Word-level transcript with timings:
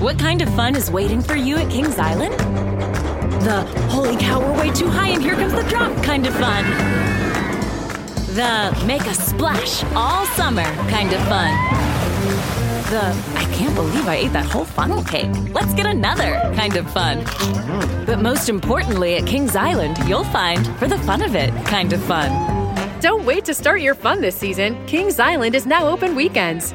What 0.00 0.18
kind 0.18 0.42
of 0.42 0.54
fun 0.54 0.76
is 0.76 0.90
waiting 0.90 1.22
for 1.22 1.36
you 1.36 1.56
at 1.56 1.70
Kings 1.70 1.98
Island? 1.98 2.34
The 3.42 3.62
holy 3.88 4.14
cow, 4.18 4.40
we're 4.40 4.58
way 4.58 4.70
too 4.70 4.88
high 4.88 5.08
and 5.08 5.22
here 5.22 5.34
comes 5.34 5.54
the 5.54 5.62
drop 5.62 5.90
kind 6.04 6.26
of 6.26 6.34
fun. 6.34 6.64
The 8.34 8.84
make 8.86 9.06
a 9.06 9.14
splash 9.14 9.82
all 9.94 10.26
summer 10.26 10.64
kind 10.90 11.14
of 11.14 11.20
fun. 11.28 11.50
The 12.90 13.00
I 13.36 13.44
can't 13.54 13.74
believe 13.74 14.06
I 14.06 14.16
ate 14.16 14.34
that 14.34 14.44
whole 14.44 14.66
funnel 14.66 15.02
cake. 15.02 15.30
Let's 15.54 15.72
get 15.72 15.86
another 15.86 16.40
kind 16.54 16.76
of 16.76 16.90
fun. 16.90 17.24
But 18.04 18.20
most 18.20 18.50
importantly, 18.50 19.16
at 19.16 19.26
Kings 19.26 19.56
Island, 19.56 19.96
you'll 20.06 20.24
find 20.24 20.66
for 20.76 20.86
the 20.86 20.98
fun 20.98 21.22
of 21.22 21.34
it 21.34 21.54
kind 21.64 21.94
of 21.94 22.02
fun. 22.02 22.30
Don't 23.00 23.24
wait 23.24 23.46
to 23.46 23.54
start 23.54 23.80
your 23.80 23.94
fun 23.94 24.20
this 24.20 24.36
season. 24.36 24.76
Kings 24.86 25.18
Island 25.18 25.54
is 25.54 25.64
now 25.64 25.88
open 25.88 26.14
weekends. 26.14 26.74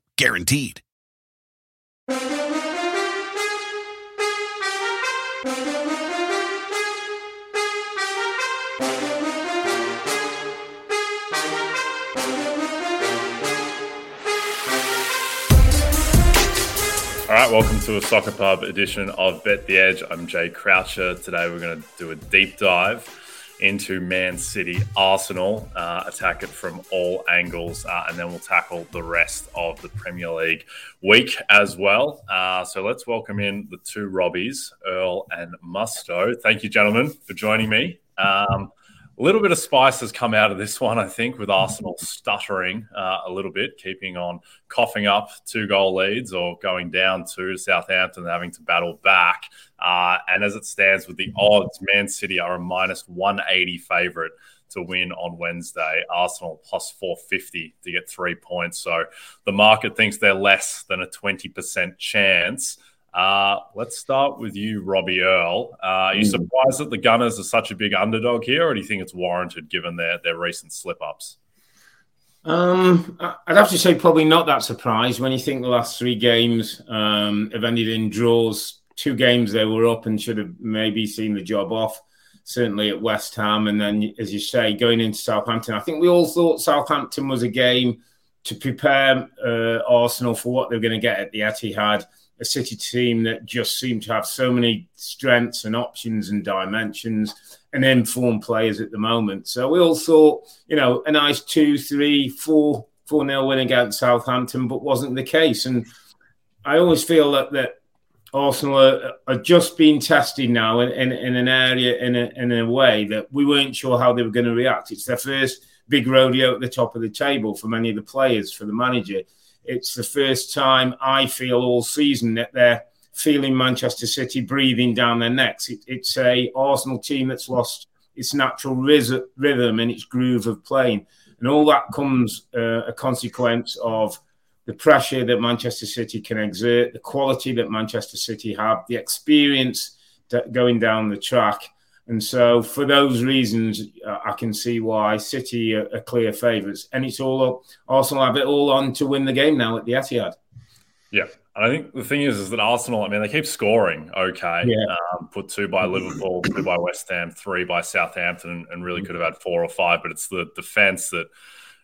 Guaranteed. 0.21 0.83
All 2.07 2.17
right, 17.29 17.49
welcome 17.49 17.79
to 17.79 17.97
a 17.97 18.01
Soccer 18.03 18.29
Pub 18.31 18.61
edition 18.61 19.09
of 19.09 19.43
Bet 19.43 19.65
the 19.65 19.79
Edge. 19.79 20.03
I'm 20.07 20.27
Jay 20.27 20.49
Croucher. 20.49 21.15
Today 21.15 21.49
we're 21.49 21.59
going 21.59 21.81
to 21.81 21.87
do 21.97 22.11
a 22.11 22.15
deep 22.15 22.59
dive 22.59 23.20
into 23.61 24.01
Man 24.01 24.37
City 24.37 24.81
Arsenal, 24.95 25.69
uh, 25.75 26.03
attack 26.07 26.43
it 26.43 26.49
from 26.49 26.81
all 26.91 27.23
angles, 27.29 27.85
uh, 27.85 28.05
and 28.09 28.17
then 28.17 28.29
we'll 28.29 28.39
tackle 28.39 28.85
the 28.91 29.01
rest 29.01 29.49
of 29.55 29.81
the 29.81 29.89
Premier 29.89 30.31
League 30.31 30.65
week 31.01 31.35
as 31.49 31.77
well. 31.77 32.23
Uh, 32.29 32.63
so 32.63 32.83
let's 32.83 33.07
welcome 33.07 33.39
in 33.39 33.67
the 33.69 33.77
two 33.77 34.09
Robbies, 34.09 34.71
Earle 34.87 35.27
and 35.31 35.55
Mustoe. 35.65 36.35
Thank 36.41 36.63
you, 36.63 36.69
gentlemen, 36.69 37.09
for 37.09 37.33
joining 37.33 37.69
me. 37.69 37.99
Um, 38.17 38.71
a 39.21 39.23
little 39.23 39.39
bit 39.39 39.51
of 39.51 39.59
spice 39.59 39.99
has 39.99 40.11
come 40.11 40.33
out 40.33 40.51
of 40.51 40.57
this 40.57 40.81
one, 40.81 40.97
I 40.97 41.07
think, 41.07 41.37
with 41.37 41.51
Arsenal 41.51 41.95
stuttering 41.99 42.87
uh, 42.97 43.19
a 43.27 43.31
little 43.31 43.51
bit, 43.51 43.77
keeping 43.77 44.17
on 44.17 44.39
coughing 44.67 45.05
up 45.05 45.29
two 45.45 45.67
goal 45.67 45.93
leads 45.93 46.33
or 46.33 46.57
going 46.57 46.89
down 46.89 47.25
to 47.35 47.55
Southampton 47.55 48.23
and 48.23 48.31
having 48.31 48.49
to 48.49 48.63
battle 48.63 48.99
back. 49.03 49.43
Uh, 49.77 50.17
and 50.27 50.43
as 50.43 50.55
it 50.55 50.65
stands 50.65 51.07
with 51.07 51.17
the 51.17 51.31
odds, 51.37 51.77
Man 51.93 52.07
City 52.07 52.39
are 52.39 52.55
a 52.55 52.59
minus 52.59 53.07
180 53.07 53.77
favourite 53.77 54.31
to 54.71 54.81
win 54.81 55.11
on 55.11 55.37
Wednesday. 55.37 56.01
Arsenal 56.09 56.59
plus 56.65 56.89
450 56.99 57.75
to 57.83 57.91
get 57.91 58.09
three 58.09 58.33
points. 58.33 58.79
So 58.79 59.03
the 59.45 59.51
market 59.51 59.95
thinks 59.95 60.17
they're 60.17 60.33
less 60.33 60.83
than 60.89 61.03
a 61.03 61.07
20% 61.07 61.95
chance. 61.99 62.79
Uh, 63.13 63.59
let's 63.75 63.97
start 63.97 64.39
with 64.39 64.55
you, 64.55 64.81
Robbie 64.81 65.21
Earle. 65.21 65.77
Uh, 65.83 65.85
are 65.85 66.15
you 66.15 66.23
surprised 66.23 66.79
that 66.79 66.89
the 66.89 66.97
Gunners 66.97 67.39
are 67.39 67.43
such 67.43 67.71
a 67.71 67.75
big 67.75 67.93
underdog 67.93 68.43
here, 68.43 68.67
or 68.67 68.73
do 68.73 68.79
you 68.79 68.85
think 68.85 69.01
it's 69.01 69.13
warranted 69.13 69.69
given 69.69 69.97
their, 69.97 70.19
their 70.23 70.37
recent 70.37 70.71
slip 70.71 71.01
ups? 71.01 71.37
Um, 72.45 73.17
I'd 73.19 73.57
have 73.57 73.69
to 73.69 73.77
say 73.77 73.95
probably 73.95 74.25
not 74.25 74.47
that 74.47 74.63
surprised 74.63 75.19
when 75.19 75.31
you 75.31 75.39
think 75.39 75.61
the 75.61 75.67
last 75.67 75.99
three 75.99 76.15
games 76.15 76.81
um, 76.87 77.51
have 77.51 77.63
ended 77.63 77.87
in 77.87 78.09
draws. 78.09 78.79
Two 78.95 79.15
games 79.15 79.51
they 79.51 79.65
were 79.65 79.87
up 79.87 80.05
and 80.05 80.21
should 80.21 80.37
have 80.37 80.53
maybe 80.59 81.05
seen 81.05 81.33
the 81.33 81.41
job 81.41 81.71
off. 81.71 81.99
Certainly 82.43 82.89
at 82.89 83.01
West 83.01 83.35
Ham, 83.35 83.67
and 83.67 83.79
then 83.79 84.13
as 84.17 84.33
you 84.33 84.39
say, 84.39 84.73
going 84.73 84.99
into 84.99 85.17
Southampton. 85.17 85.75
I 85.75 85.79
think 85.79 86.01
we 86.01 86.07
all 86.07 86.27
thought 86.27 86.59
Southampton 86.59 87.27
was 87.27 87.43
a 87.43 87.47
game 87.47 88.01
to 88.45 88.55
prepare 88.55 89.29
uh, 89.45 89.79
Arsenal 89.87 90.33
for 90.33 90.51
what 90.51 90.69
they're 90.69 90.79
going 90.79 90.93
to 90.93 90.99
get 90.99 91.19
at 91.19 91.31
the 91.31 91.41
Etihad 91.41 92.05
a 92.41 92.45
City 92.45 92.75
team 92.75 93.23
that 93.23 93.45
just 93.45 93.79
seemed 93.79 94.01
to 94.03 94.13
have 94.13 94.25
so 94.25 94.51
many 94.51 94.89
strengths 94.95 95.63
and 95.65 95.75
options 95.75 96.29
and 96.29 96.43
dimensions 96.43 97.61
and 97.71 97.85
informed 97.85 98.41
players 98.41 98.81
at 98.81 98.91
the 98.91 98.97
moment. 98.97 99.47
So 99.47 99.69
we 99.69 99.79
all 99.79 99.95
thought, 99.95 100.47
you 100.67 100.75
know, 100.75 101.03
a 101.05 101.11
nice 101.11 101.41
two, 101.41 101.77
three, 101.77 102.27
four, 102.27 102.87
four 103.05 103.23
nil 103.23 103.47
win 103.47 103.59
against 103.59 103.99
Southampton, 103.99 104.67
but 104.67 104.81
wasn't 104.81 105.15
the 105.15 105.23
case. 105.23 105.67
And 105.67 105.85
I 106.65 106.79
always 106.79 107.03
feel 107.03 107.31
that 107.33 107.51
that 107.51 107.75
Arsenal 108.33 108.79
are, 108.79 109.13
are 109.27 109.37
just 109.37 109.77
being 109.77 109.99
tested 109.99 110.49
now 110.49 110.79
in, 110.79 110.89
in, 110.89 111.11
in 111.11 111.35
an 111.35 111.47
area 111.47 111.97
in 111.97 112.15
a, 112.15 112.31
in 112.35 112.51
a 112.51 112.65
way 112.65 113.05
that 113.05 113.31
we 113.31 113.45
weren't 113.45 113.75
sure 113.75 113.99
how 113.99 114.13
they 114.13 114.23
were 114.23 114.29
going 114.29 114.45
to 114.45 114.55
react. 114.55 114.91
It's 114.91 115.05
their 115.05 115.17
first 115.17 115.65
big 115.89 116.07
rodeo 116.07 116.55
at 116.55 116.61
the 116.61 116.69
top 116.69 116.95
of 116.95 117.01
the 117.01 117.09
table 117.09 117.55
for 117.55 117.67
many 117.67 117.89
of 117.89 117.97
the 117.97 118.01
players, 118.01 118.51
for 118.51 118.65
the 118.65 118.73
manager. 118.73 119.21
It's 119.63 119.93
the 119.93 120.03
first 120.03 120.53
time 120.53 120.95
I 120.99 121.27
feel 121.27 121.57
all 121.57 121.83
season 121.83 122.33
that 122.35 122.53
they're 122.53 122.83
feeling 123.13 123.55
Manchester 123.55 124.07
City 124.07 124.41
breathing 124.41 124.93
down 124.93 125.19
their 125.19 125.29
necks. 125.29 125.69
It, 125.69 125.83
it's 125.87 126.17
a 126.17 126.51
Arsenal 126.55 126.99
team 126.99 127.27
that's 127.27 127.49
lost 127.49 127.87
its 128.15 128.33
natural 128.33 128.75
rhythm 128.75 129.79
and 129.79 129.91
its 129.91 130.03
groove 130.03 130.47
of 130.47 130.63
playing, 130.63 131.05
and 131.39 131.47
all 131.47 131.65
that 131.65 131.83
comes 131.93 132.47
uh, 132.55 132.83
a 132.83 132.93
consequence 132.93 133.77
of 133.83 134.19
the 134.65 134.73
pressure 134.73 135.25
that 135.25 135.39
Manchester 135.39 135.85
City 135.85 136.21
can 136.21 136.37
exert, 136.37 136.93
the 136.93 136.99
quality 136.99 137.53
that 137.53 137.71
Manchester 137.71 138.17
City 138.17 138.53
have, 138.53 138.83
the 138.87 138.95
experience 138.95 139.97
that 140.29 140.51
going 140.51 140.79
down 140.79 141.09
the 141.09 141.17
track 141.17 141.61
and 142.07 142.21
so, 142.21 142.61
for 142.61 142.85
those 142.85 143.23
reasons, 143.23 143.83
uh, 144.05 144.17
I 144.25 144.33
can 144.33 144.53
see 144.53 144.79
why 144.79 145.17
City 145.17 145.75
are, 145.75 145.87
are 145.93 146.01
clear 146.01 146.33
favourites. 146.33 146.87
And 146.91 147.05
it's 147.05 147.19
all 147.19 147.43
up. 147.43 147.63
Arsenal 147.87 148.25
have 148.25 148.37
it 148.37 148.45
all 148.45 148.71
on 148.71 148.93
to 148.93 149.05
win 149.05 149.25
the 149.25 149.33
game 149.33 149.57
now 149.57 149.77
at 149.77 149.85
the 149.85 149.93
Etihad. 149.93 150.33
Yeah. 151.11 151.27
And 151.55 151.65
I 151.65 151.69
think 151.69 151.93
the 151.93 152.03
thing 152.03 152.21
is, 152.21 152.37
is 152.39 152.49
that 152.49 152.59
Arsenal, 152.59 153.03
I 153.03 153.09
mean, 153.09 153.21
they 153.21 153.27
keep 153.27 153.45
scoring 153.45 154.09
okay. 154.17 154.63
Yeah. 154.65 154.95
Um, 155.13 155.27
put 155.27 155.49
two 155.49 155.67
by 155.67 155.85
Liverpool, 155.85 156.41
two 156.41 156.63
by 156.63 156.77
West 156.77 157.09
Ham, 157.09 157.31
three 157.31 157.65
by 157.65 157.81
Southampton, 157.81 158.65
and 158.71 158.83
really 158.83 159.03
could 159.03 159.15
have 159.15 159.23
had 159.23 159.41
four 159.41 159.63
or 159.63 159.69
five. 159.69 159.99
But 160.01 160.11
it's 160.11 160.27
the 160.27 160.49
defence 160.55 161.09
that 161.09 161.27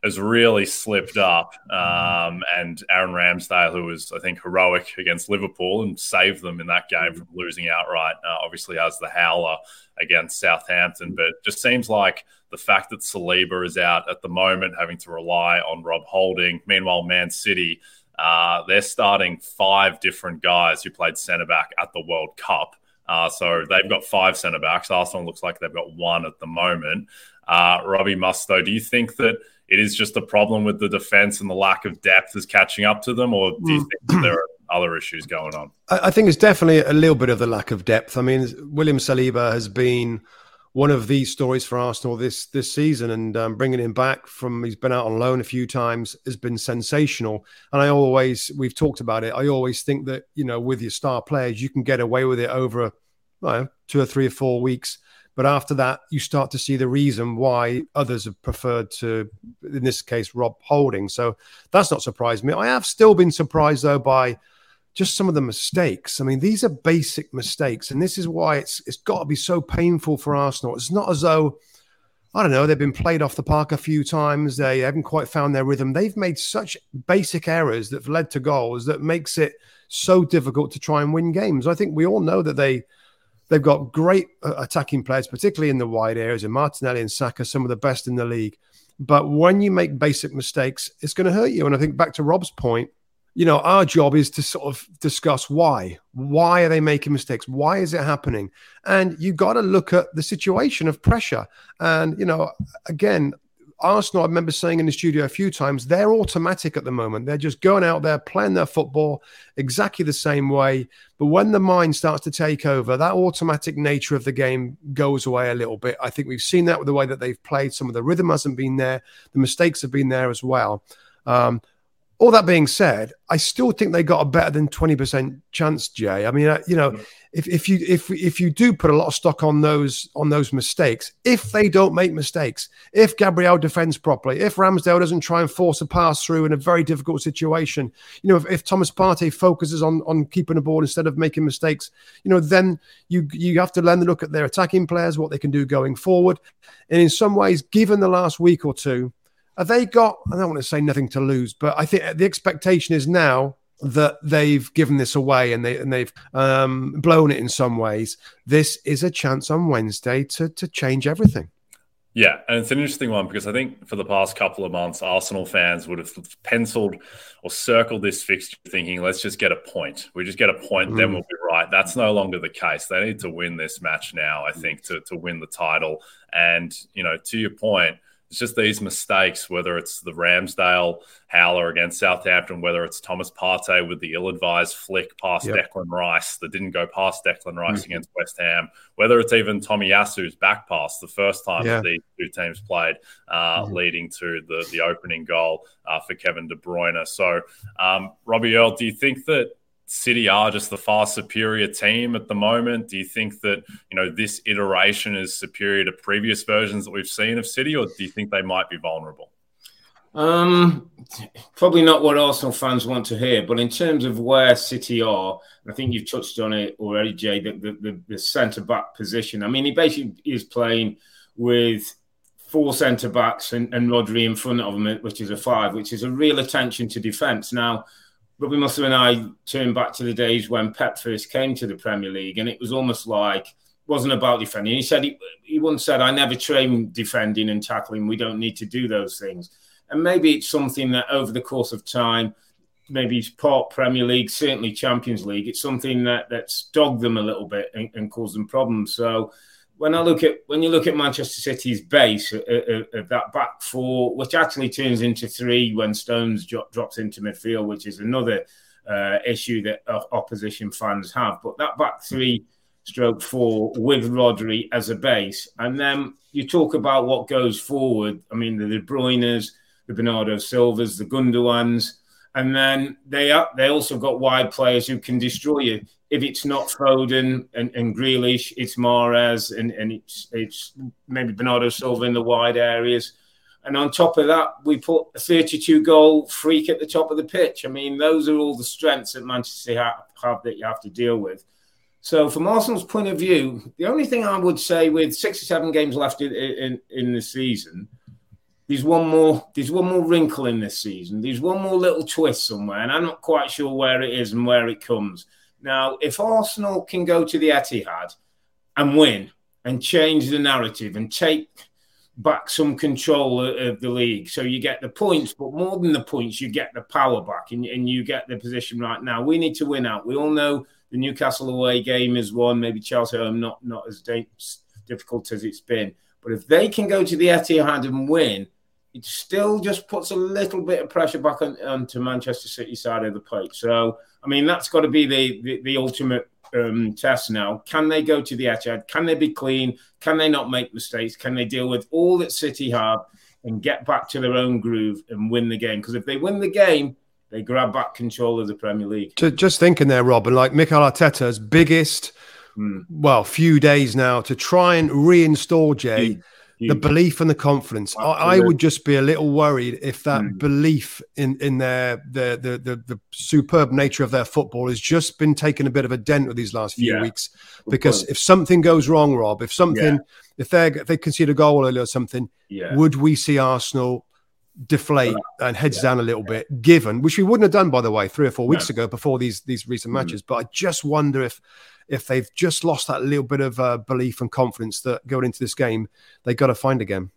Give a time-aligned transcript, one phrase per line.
[0.03, 1.53] has really slipped up.
[1.71, 6.67] Um, and Aaron Ramsdale, who was, I think, heroic against Liverpool and saved them in
[6.67, 9.57] that game from losing outright, uh, obviously has the howler
[9.99, 11.15] against Southampton.
[11.15, 15.11] But just seems like the fact that Saliba is out at the moment, having to
[15.11, 16.61] rely on Rob Holding.
[16.65, 17.81] Meanwhile, Man City,
[18.17, 22.75] uh, they're starting five different guys who played centre back at the World Cup.
[23.07, 24.91] Uh, so they've got five centre backs.
[24.91, 27.07] Arsenal looks like they've got one at the moment.
[27.47, 29.37] Uh, Robbie Mustoe, do you think that
[29.67, 32.85] it is just the problem with the defense and the lack of depth is catching
[32.85, 33.87] up to them, or do you mm.
[34.09, 35.71] think there are other issues going on?
[35.89, 38.17] I think it's definitely a little bit of the lack of depth.
[38.17, 40.21] I mean, William Saliba has been
[40.73, 44.63] one of these stories for Arsenal this this season, and um, bringing him back from
[44.63, 47.45] he's been out on loan a few times has been sensational.
[47.73, 49.33] And I always we've talked about it.
[49.33, 52.39] I always think that you know with your star players you can get away with
[52.39, 52.93] it over
[53.41, 54.99] know, two or three or four weeks
[55.37, 59.29] but after that, you start to see the reason why others have preferred to,
[59.61, 61.07] in this case, Rob Holding.
[61.07, 61.37] So
[61.69, 62.53] that's not surprised me.
[62.53, 64.39] I have still been surprised, though, by
[64.95, 66.19] just some of the mistakes.
[66.19, 67.91] I mean, these are basic mistakes.
[67.91, 70.75] And this is why it's it's got to be so painful for Arsenal.
[70.75, 71.59] It's not as though
[72.33, 74.57] I don't know, they've been played off the park a few times.
[74.57, 75.93] They haven't quite found their rhythm.
[75.93, 76.75] They've made such
[77.05, 79.53] basic errors that have led to goals that makes it
[79.87, 81.67] so difficult to try and win games.
[81.67, 82.83] I think we all know that they
[83.49, 87.45] they've got great uh, attacking players, particularly in the wide areas, and Martinelli and Saka,
[87.45, 88.57] some of the best in the league.
[88.99, 91.65] But when you make basic mistakes, it's going to hurt you.
[91.65, 92.89] And I think back to Rob's point,
[93.35, 95.99] you know, our job is to sort of discuss why.
[96.13, 97.47] Why are they making mistakes?
[97.47, 98.49] Why is it happening?
[98.85, 101.45] And you got to look at the situation of pressure.
[101.79, 102.49] And, you know,
[102.87, 103.35] again,
[103.79, 107.25] Arsenal, I remember saying in the studio a few times, they're automatic at the moment.
[107.25, 109.21] They're just going out there playing their football
[109.55, 110.87] exactly the same way.
[111.19, 115.27] But when the mind starts to take over, that automatic nature of the game goes
[115.27, 115.95] away a little bit.
[116.01, 117.73] I think we've seen that with the way that they've played.
[117.73, 119.03] Some of the rhythm hasn't been there,
[119.33, 120.83] the mistakes have been there as well.
[121.27, 121.61] Um,
[122.19, 125.87] all that being said, I still think they got a better than twenty percent chance,
[125.87, 126.25] Jay.
[126.25, 126.99] I mean, uh, you know,
[127.31, 130.29] if, if you if if you do put a lot of stock on those on
[130.29, 135.41] those mistakes, if they don't make mistakes, if Gabriel defends properly, if Ramsdale doesn't try
[135.41, 137.91] and force a pass through in a very difficult situation,
[138.23, 141.45] you know, if, if Thomas Partey focuses on on keeping the ball instead of making
[141.45, 141.91] mistakes,
[142.23, 142.79] you know, then
[143.09, 145.95] you you have to to look at their attacking players, what they can do going
[145.95, 146.39] forward,
[146.89, 149.13] and in some ways, given the last week or two
[149.57, 150.19] have they got?
[150.31, 153.55] I don't want to say nothing to lose, but I think the expectation is now
[153.81, 158.17] that they've given this away and they and they've um, blown it in some ways.
[158.45, 161.49] This is a chance on Wednesday to to change everything.
[162.17, 165.03] Yeah, and it's an interesting one because I think for the past couple of months,
[165.03, 166.11] Arsenal fans would have
[166.41, 166.95] penciled
[167.43, 170.09] or circled this fixture thinking, let's just get a point.
[170.15, 170.97] We just get a point, mm.
[170.97, 171.69] then we'll be right.
[171.69, 172.87] That's no longer the case.
[172.87, 176.01] They need to win this match now, I think, to, to win the title.
[176.33, 177.97] And, you know, to your point,
[178.29, 183.87] it's just these mistakes, whether it's the Ramsdale howler against Southampton, whether it's Thomas Partey
[183.87, 185.55] with the ill-advised flick past yep.
[185.55, 187.91] Declan Rice that didn't go past Declan Rice mm-hmm.
[187.91, 191.81] against West Ham, whether it's even Tomiyasu's back pass the first time yeah.
[191.81, 192.97] these two teams played,
[193.29, 193.73] uh, mm-hmm.
[193.73, 197.07] leading to the the opening goal uh, for Kevin De Bruyne.
[197.07, 197.41] So,
[197.79, 199.51] um, Robbie Earl, do you think that
[199.89, 202.89] City are just the far superior team at the moment?
[202.89, 207.07] Do you think that you know this iteration is superior to previous versions that we've
[207.07, 209.31] seen of City, or do you think they might be vulnerable?
[210.13, 210.91] Um,
[211.55, 215.39] probably not what Arsenal fans want to hear, but in terms of where City are,
[215.69, 217.39] I think you've touched on it already, Jay.
[217.39, 219.41] The, the, the, the centre back position.
[219.41, 220.97] I mean, he basically is playing
[221.37, 221.95] with
[222.47, 225.93] four centre backs and, and Rodri in front of him, which is a five, which
[225.93, 227.53] is a real attention to defence.
[227.53, 227.85] Now
[228.39, 231.75] Robbie Mustoe and I turned back to the days when Pep first came to the
[231.75, 233.47] Premier League, and it was almost like
[233.87, 234.75] wasn't about defending.
[234.75, 238.05] He said he, he once said, "I never train defending and tackling.
[238.05, 239.49] We don't need to do those things."
[239.89, 242.35] And maybe it's something that over the course of time,
[242.89, 247.21] maybe it's part Premier League, certainly Champions League, it's something that that's dogged them a
[247.21, 248.93] little bit and, and caused them problems.
[248.93, 249.31] So
[249.77, 252.41] when I look at when you look at Manchester City's base of,
[252.93, 257.65] of, that back four, which actually turns into three when Stones drop, drops into midfield,
[257.65, 258.45] which is another
[258.89, 261.39] uh, issue that uh, opposition fans have.
[261.43, 262.45] But that back three,
[262.83, 268.21] stroke four with Rodri as a base, and then you talk about what goes forward.
[268.31, 269.53] I mean, the De Bruyne's,
[269.87, 271.99] the Bernardo Silvas, the Gundogans.
[272.37, 275.85] And then they are, they also got wide players who can destroy you.
[276.11, 280.73] If it's not Foden and, and Grealish, it's Mahrez and, and it's it's
[281.07, 283.13] maybe Bernardo Silva in the wide areas.
[283.63, 287.17] And on top of that, we put a 32 goal freak at the top of
[287.17, 287.65] the pitch.
[287.65, 290.91] I mean, those are all the strengths that Manchester have, have that you have to
[290.91, 291.43] deal with.
[292.01, 295.45] So, from Arsenal's point of view, the only thing I would say with six or
[295.45, 297.87] seven games left in, in, in the season,
[298.67, 301.21] there's one more there's one more wrinkle in this season.
[301.21, 304.45] There's one more little twist somewhere, and I'm not quite sure where it is and
[304.45, 305.25] where it comes.
[305.61, 308.15] Now, if Arsenal can go to the Etihad
[308.75, 309.31] and win
[309.65, 311.49] and change the narrative and take
[312.17, 316.03] back some control of the league, so you get the points, but more than the
[316.03, 319.23] points, you get the power back and, and you get the position right now.
[319.23, 320.05] We need to win out.
[320.05, 324.03] We all know the Newcastle away game is one, maybe Chelsea home not not as
[324.85, 325.93] difficult as it's been.
[326.21, 328.47] But if they can go to the Etihad and win,
[328.97, 333.05] it still just puts a little bit of pressure back on, onto Manchester City side
[333.05, 333.53] of the plate.
[333.53, 337.59] So, I mean, that's got to be the, the, the ultimate um, test now.
[337.67, 338.87] Can they go to the Etihad?
[338.87, 339.77] Can they be clean?
[339.99, 341.15] Can they not make mistakes?
[341.15, 343.01] Can they deal with all that City have
[343.43, 345.79] and get back to their own groove and win the game?
[345.79, 346.97] Because if they win the game,
[347.29, 349.15] they grab back control of the Premier League.
[349.15, 352.13] Just thinking there, Robin, like Mikel Arteta's biggest,
[352.57, 352.83] mm.
[352.89, 356.15] well, few days now to try and reinstall Jay.
[356.15, 356.23] Mm
[356.59, 357.95] the belief and the confidence.
[357.97, 360.37] I, I, would just be a little worried if that mm.
[360.37, 365.19] belief in in their the, the the the superb nature of their football has just
[365.19, 367.01] been taking a bit of a dent with these last few yeah.
[367.01, 367.29] weeks.
[367.69, 369.99] Because if something goes wrong, Rob, if something, yeah.
[370.37, 372.75] if they if they concede a goal early or something, yeah.
[372.75, 374.05] would we see Arsenal?
[374.65, 375.83] deflate and heads yeah.
[375.83, 378.31] down a little bit given which we wouldn't have done by the way three or
[378.31, 378.73] four weeks no.
[378.73, 379.93] ago before these these recent mm.
[379.93, 381.39] matches but i just wonder if
[381.87, 385.39] if they've just lost that little bit of uh, belief and confidence that going into
[385.39, 385.87] this game,
[386.23, 387.11] they got to find again.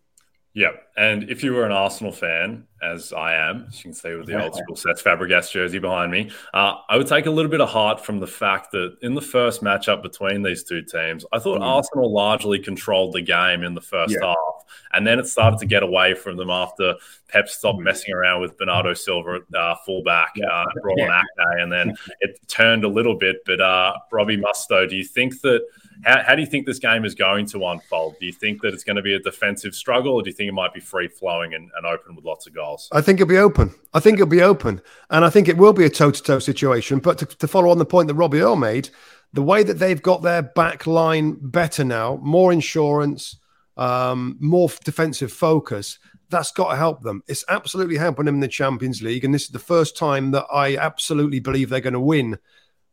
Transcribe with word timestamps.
Yeah, 0.53 0.71
and 0.97 1.29
if 1.29 1.45
you 1.45 1.53
were 1.53 1.65
an 1.65 1.71
Arsenal 1.71 2.11
fan, 2.11 2.65
as 2.83 3.13
I 3.13 3.35
am, 3.35 3.67
as 3.69 3.77
you 3.77 3.83
can 3.83 3.93
see 3.93 4.13
with 4.15 4.27
the 4.27 4.41
old 4.41 4.53
school 4.53 4.75
Cesc 4.75 5.01
Fabregas 5.01 5.49
jersey 5.49 5.79
behind 5.79 6.11
me, 6.11 6.29
uh, 6.53 6.75
I 6.89 6.97
would 6.97 7.07
take 7.07 7.25
a 7.25 7.31
little 7.31 7.49
bit 7.49 7.61
of 7.61 7.69
heart 7.69 8.03
from 8.03 8.19
the 8.19 8.27
fact 8.27 8.71
that 8.71 8.97
in 9.01 9.15
the 9.15 9.21
first 9.21 9.63
matchup 9.63 10.01
between 10.01 10.41
these 10.41 10.65
two 10.65 10.81
teams, 10.81 11.25
I 11.31 11.39
thought 11.39 11.61
mm. 11.61 11.65
Arsenal 11.65 12.11
largely 12.11 12.59
controlled 12.59 13.13
the 13.13 13.21
game 13.21 13.63
in 13.63 13.75
the 13.75 13.81
first 13.81 14.13
yeah. 14.13 14.27
half, 14.27 14.50
and 14.93 15.05
then 15.05 15.19
it 15.19 15.27
started 15.27 15.59
to 15.59 15.65
get 15.65 15.83
away 15.83 16.13
from 16.13 16.37
them 16.37 16.49
after 16.49 16.95
Pep 17.27 17.47
stopped 17.47 17.79
mm. 17.79 17.83
messing 17.83 18.13
around 18.13 18.41
with 18.41 18.57
Bernardo 18.57 18.93
Silva 18.93 19.39
uh, 19.55 19.75
fullback, 19.85 20.33
yeah. 20.35 20.47
uh, 20.47 20.65
brought 20.81 20.99
on 20.99 21.09
Ake, 21.09 21.59
and 21.61 21.71
then 21.71 21.95
it 22.19 22.39
turned 22.47 22.83
a 22.83 22.87
little 22.87 23.15
bit. 23.15 23.37
But 23.45 23.61
uh, 23.61 23.93
Robbie 24.11 24.37
Mustoe, 24.37 24.89
do 24.89 24.95
you 24.95 25.05
think 25.05 25.41
that? 25.41 25.61
How, 26.03 26.23
how 26.23 26.35
do 26.35 26.41
you 26.41 26.47
think 26.47 26.65
this 26.65 26.79
game 26.79 27.05
is 27.05 27.13
going 27.13 27.45
to 27.47 27.63
unfold? 27.67 28.15
Do 28.19 28.25
you 28.25 28.33
think 28.33 28.61
that 28.63 28.73
it's 28.73 28.83
going 28.83 28.95
to 28.95 29.03
be 29.03 29.13
a 29.13 29.19
defensive 29.19 29.75
struggle, 29.75 30.15
or 30.15 30.23
do 30.23 30.29
you 30.29 30.35
think 30.35 30.49
it 30.49 30.53
might 30.53 30.73
be 30.73 30.79
free 30.79 31.07
flowing 31.07 31.53
and, 31.53 31.69
and 31.77 31.85
open 31.85 32.15
with 32.15 32.25
lots 32.25 32.47
of 32.47 32.53
goals? 32.53 32.89
I 32.91 33.01
think 33.01 33.19
it'll 33.19 33.29
be 33.29 33.37
open. 33.37 33.73
I 33.93 33.99
think 33.99 34.15
it'll 34.15 34.27
be 34.27 34.41
open, 34.41 34.81
and 35.09 35.23
I 35.23 35.29
think 35.29 35.47
it 35.47 35.57
will 35.57 35.73
be 35.73 35.85
a 35.85 35.89
toe 35.89 36.11
to 36.11 36.23
toe 36.23 36.39
situation. 36.39 36.99
But 36.99 37.17
to, 37.19 37.25
to 37.25 37.47
follow 37.47 37.69
on 37.69 37.77
the 37.77 37.85
point 37.85 38.07
that 38.07 38.15
Robbie 38.15 38.41
Earle 38.41 38.55
made, 38.55 38.89
the 39.33 39.43
way 39.43 39.63
that 39.63 39.75
they've 39.75 40.01
got 40.01 40.21
their 40.21 40.41
back 40.41 40.87
line 40.87 41.37
better 41.39 41.83
now, 41.83 42.19
more 42.21 42.51
insurance, 42.51 43.37
um, 43.81 44.37
more 44.39 44.69
defensive 44.83 45.33
focus, 45.33 45.97
that's 46.29 46.51
got 46.51 46.69
to 46.69 46.75
help 46.75 47.01
them. 47.01 47.23
It's 47.27 47.43
absolutely 47.49 47.97
helping 47.97 48.25
them 48.25 48.35
in 48.35 48.41
the 48.41 48.47
Champions 48.47 49.01
League. 49.01 49.25
And 49.25 49.33
this 49.33 49.45
is 49.45 49.49
the 49.49 49.57
first 49.57 49.97
time 49.97 50.29
that 50.31 50.45
I 50.53 50.77
absolutely 50.77 51.39
believe 51.39 51.69
they're 51.69 51.81
going 51.81 51.93
to 51.93 51.99
win 51.99 52.37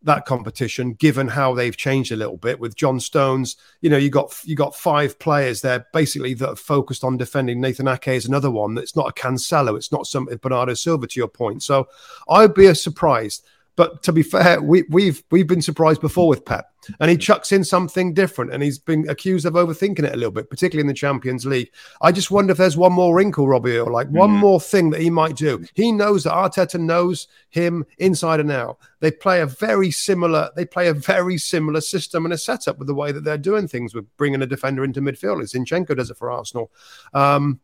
that 0.03 0.25
competition, 0.25 0.95
given 0.95 1.29
how 1.29 1.53
they've 1.55 1.77
changed 1.77 2.11
a 2.11 2.17
little 2.17 2.39
bit 2.39 2.59
with 2.59 2.75
John 2.75 3.01
Stones. 3.01 3.57
You 3.83 3.91
know, 3.91 3.99
you 3.99 4.09
got 4.09 4.35
you 4.45 4.57
got 4.57 4.75
five 4.75 5.19
players 5.19 5.61
there 5.61 5.87
basically 5.93 6.33
that 6.35 6.49
are 6.49 6.57
focused 6.57 7.05
on 7.05 7.19
defending. 7.19 7.61
Nathan 7.61 7.89
Ake 7.89 8.09
is 8.09 8.25
another 8.25 8.51
one 8.51 8.75
that's 8.75 8.97
not 8.97 9.11
a 9.11 9.13
Cancelo, 9.13 9.77
it's 9.77 9.93
not 9.93 10.07
some 10.07 10.27
Bernardo 10.41 10.73
Silva 10.73 11.07
to 11.07 11.21
your 11.21 11.29
point. 11.29 11.63
So 11.63 11.87
I'd 12.31 12.55
be 12.55 12.73
surprised 12.73 13.45
but 13.79 14.03
to 14.03 14.13
be 14.13 14.25
fair, 14.25 14.61
we, 14.61 14.83
we've 14.91 15.23
we've 15.31 15.47
been 15.47 15.63
surprised 15.63 16.01
before 16.01 16.27
with 16.27 16.45
Pep, 16.45 16.67
and 16.99 17.13
he 17.13 17.17
chucks 17.17 17.53
in 17.53 17.63
something 17.63 18.13
different, 18.13 18.53
and 18.53 18.61
he's 18.61 18.77
been 18.77 19.09
accused 19.09 19.47
of 19.47 19.53
overthinking 19.53 20.01
it 20.01 20.13
a 20.13 20.17
little 20.17 20.33
bit, 20.33 20.51
particularly 20.51 20.81
in 20.81 20.89
the 20.89 20.95
Champions 20.95 21.47
League. 21.47 21.71
I 22.03 22.11
just 22.11 22.33
wonder 22.33 22.51
if 22.51 22.59
there's 22.59 22.77
one 22.77 22.93
more 22.93 23.15
wrinkle, 23.15 23.47
Robbie, 23.47 23.79
or 23.79 23.93
like 23.93 24.09
one 24.09 24.31
mm. 24.31 24.41
more 24.41 24.61
thing 24.61 24.91
that 24.91 25.01
he 25.01 25.11
might 25.11 25.37
do. 25.37 25.65
He 25.75 25.93
knows 25.93 26.25
that 26.25 26.33
Arteta 26.33 26.81
knows 26.81 27.29
him 27.51 27.87
inside 27.99 28.41
and 28.41 28.51
out. 28.51 28.79
They 28.99 29.13
play 29.13 29.43
a 29.43 29.47
very 29.47 29.93
similar 29.93 30.51
they 30.57 30.65
play 30.65 30.89
a 30.89 30.95
very 30.95 31.39
similar 31.39 31.81
system 31.81 32.25
and 32.27 32.35
a 32.35 32.39
setup 32.39 32.79
with 32.79 32.89
the 32.89 32.97
way 32.97 33.13
that 33.13 33.23
they're 33.23 33.39
doing 33.39 33.69
things 33.69 33.95
with 33.95 34.05
bringing 34.17 34.43
a 34.43 34.47
defender 34.47 34.83
into 34.83 35.01
midfield. 35.01 35.41
As 35.41 35.53
Zinchenko 35.53 35.97
does 35.97 36.11
it 36.11 36.17
for 36.17 36.33
Arsenal. 36.33 36.73
Um, 37.15 37.61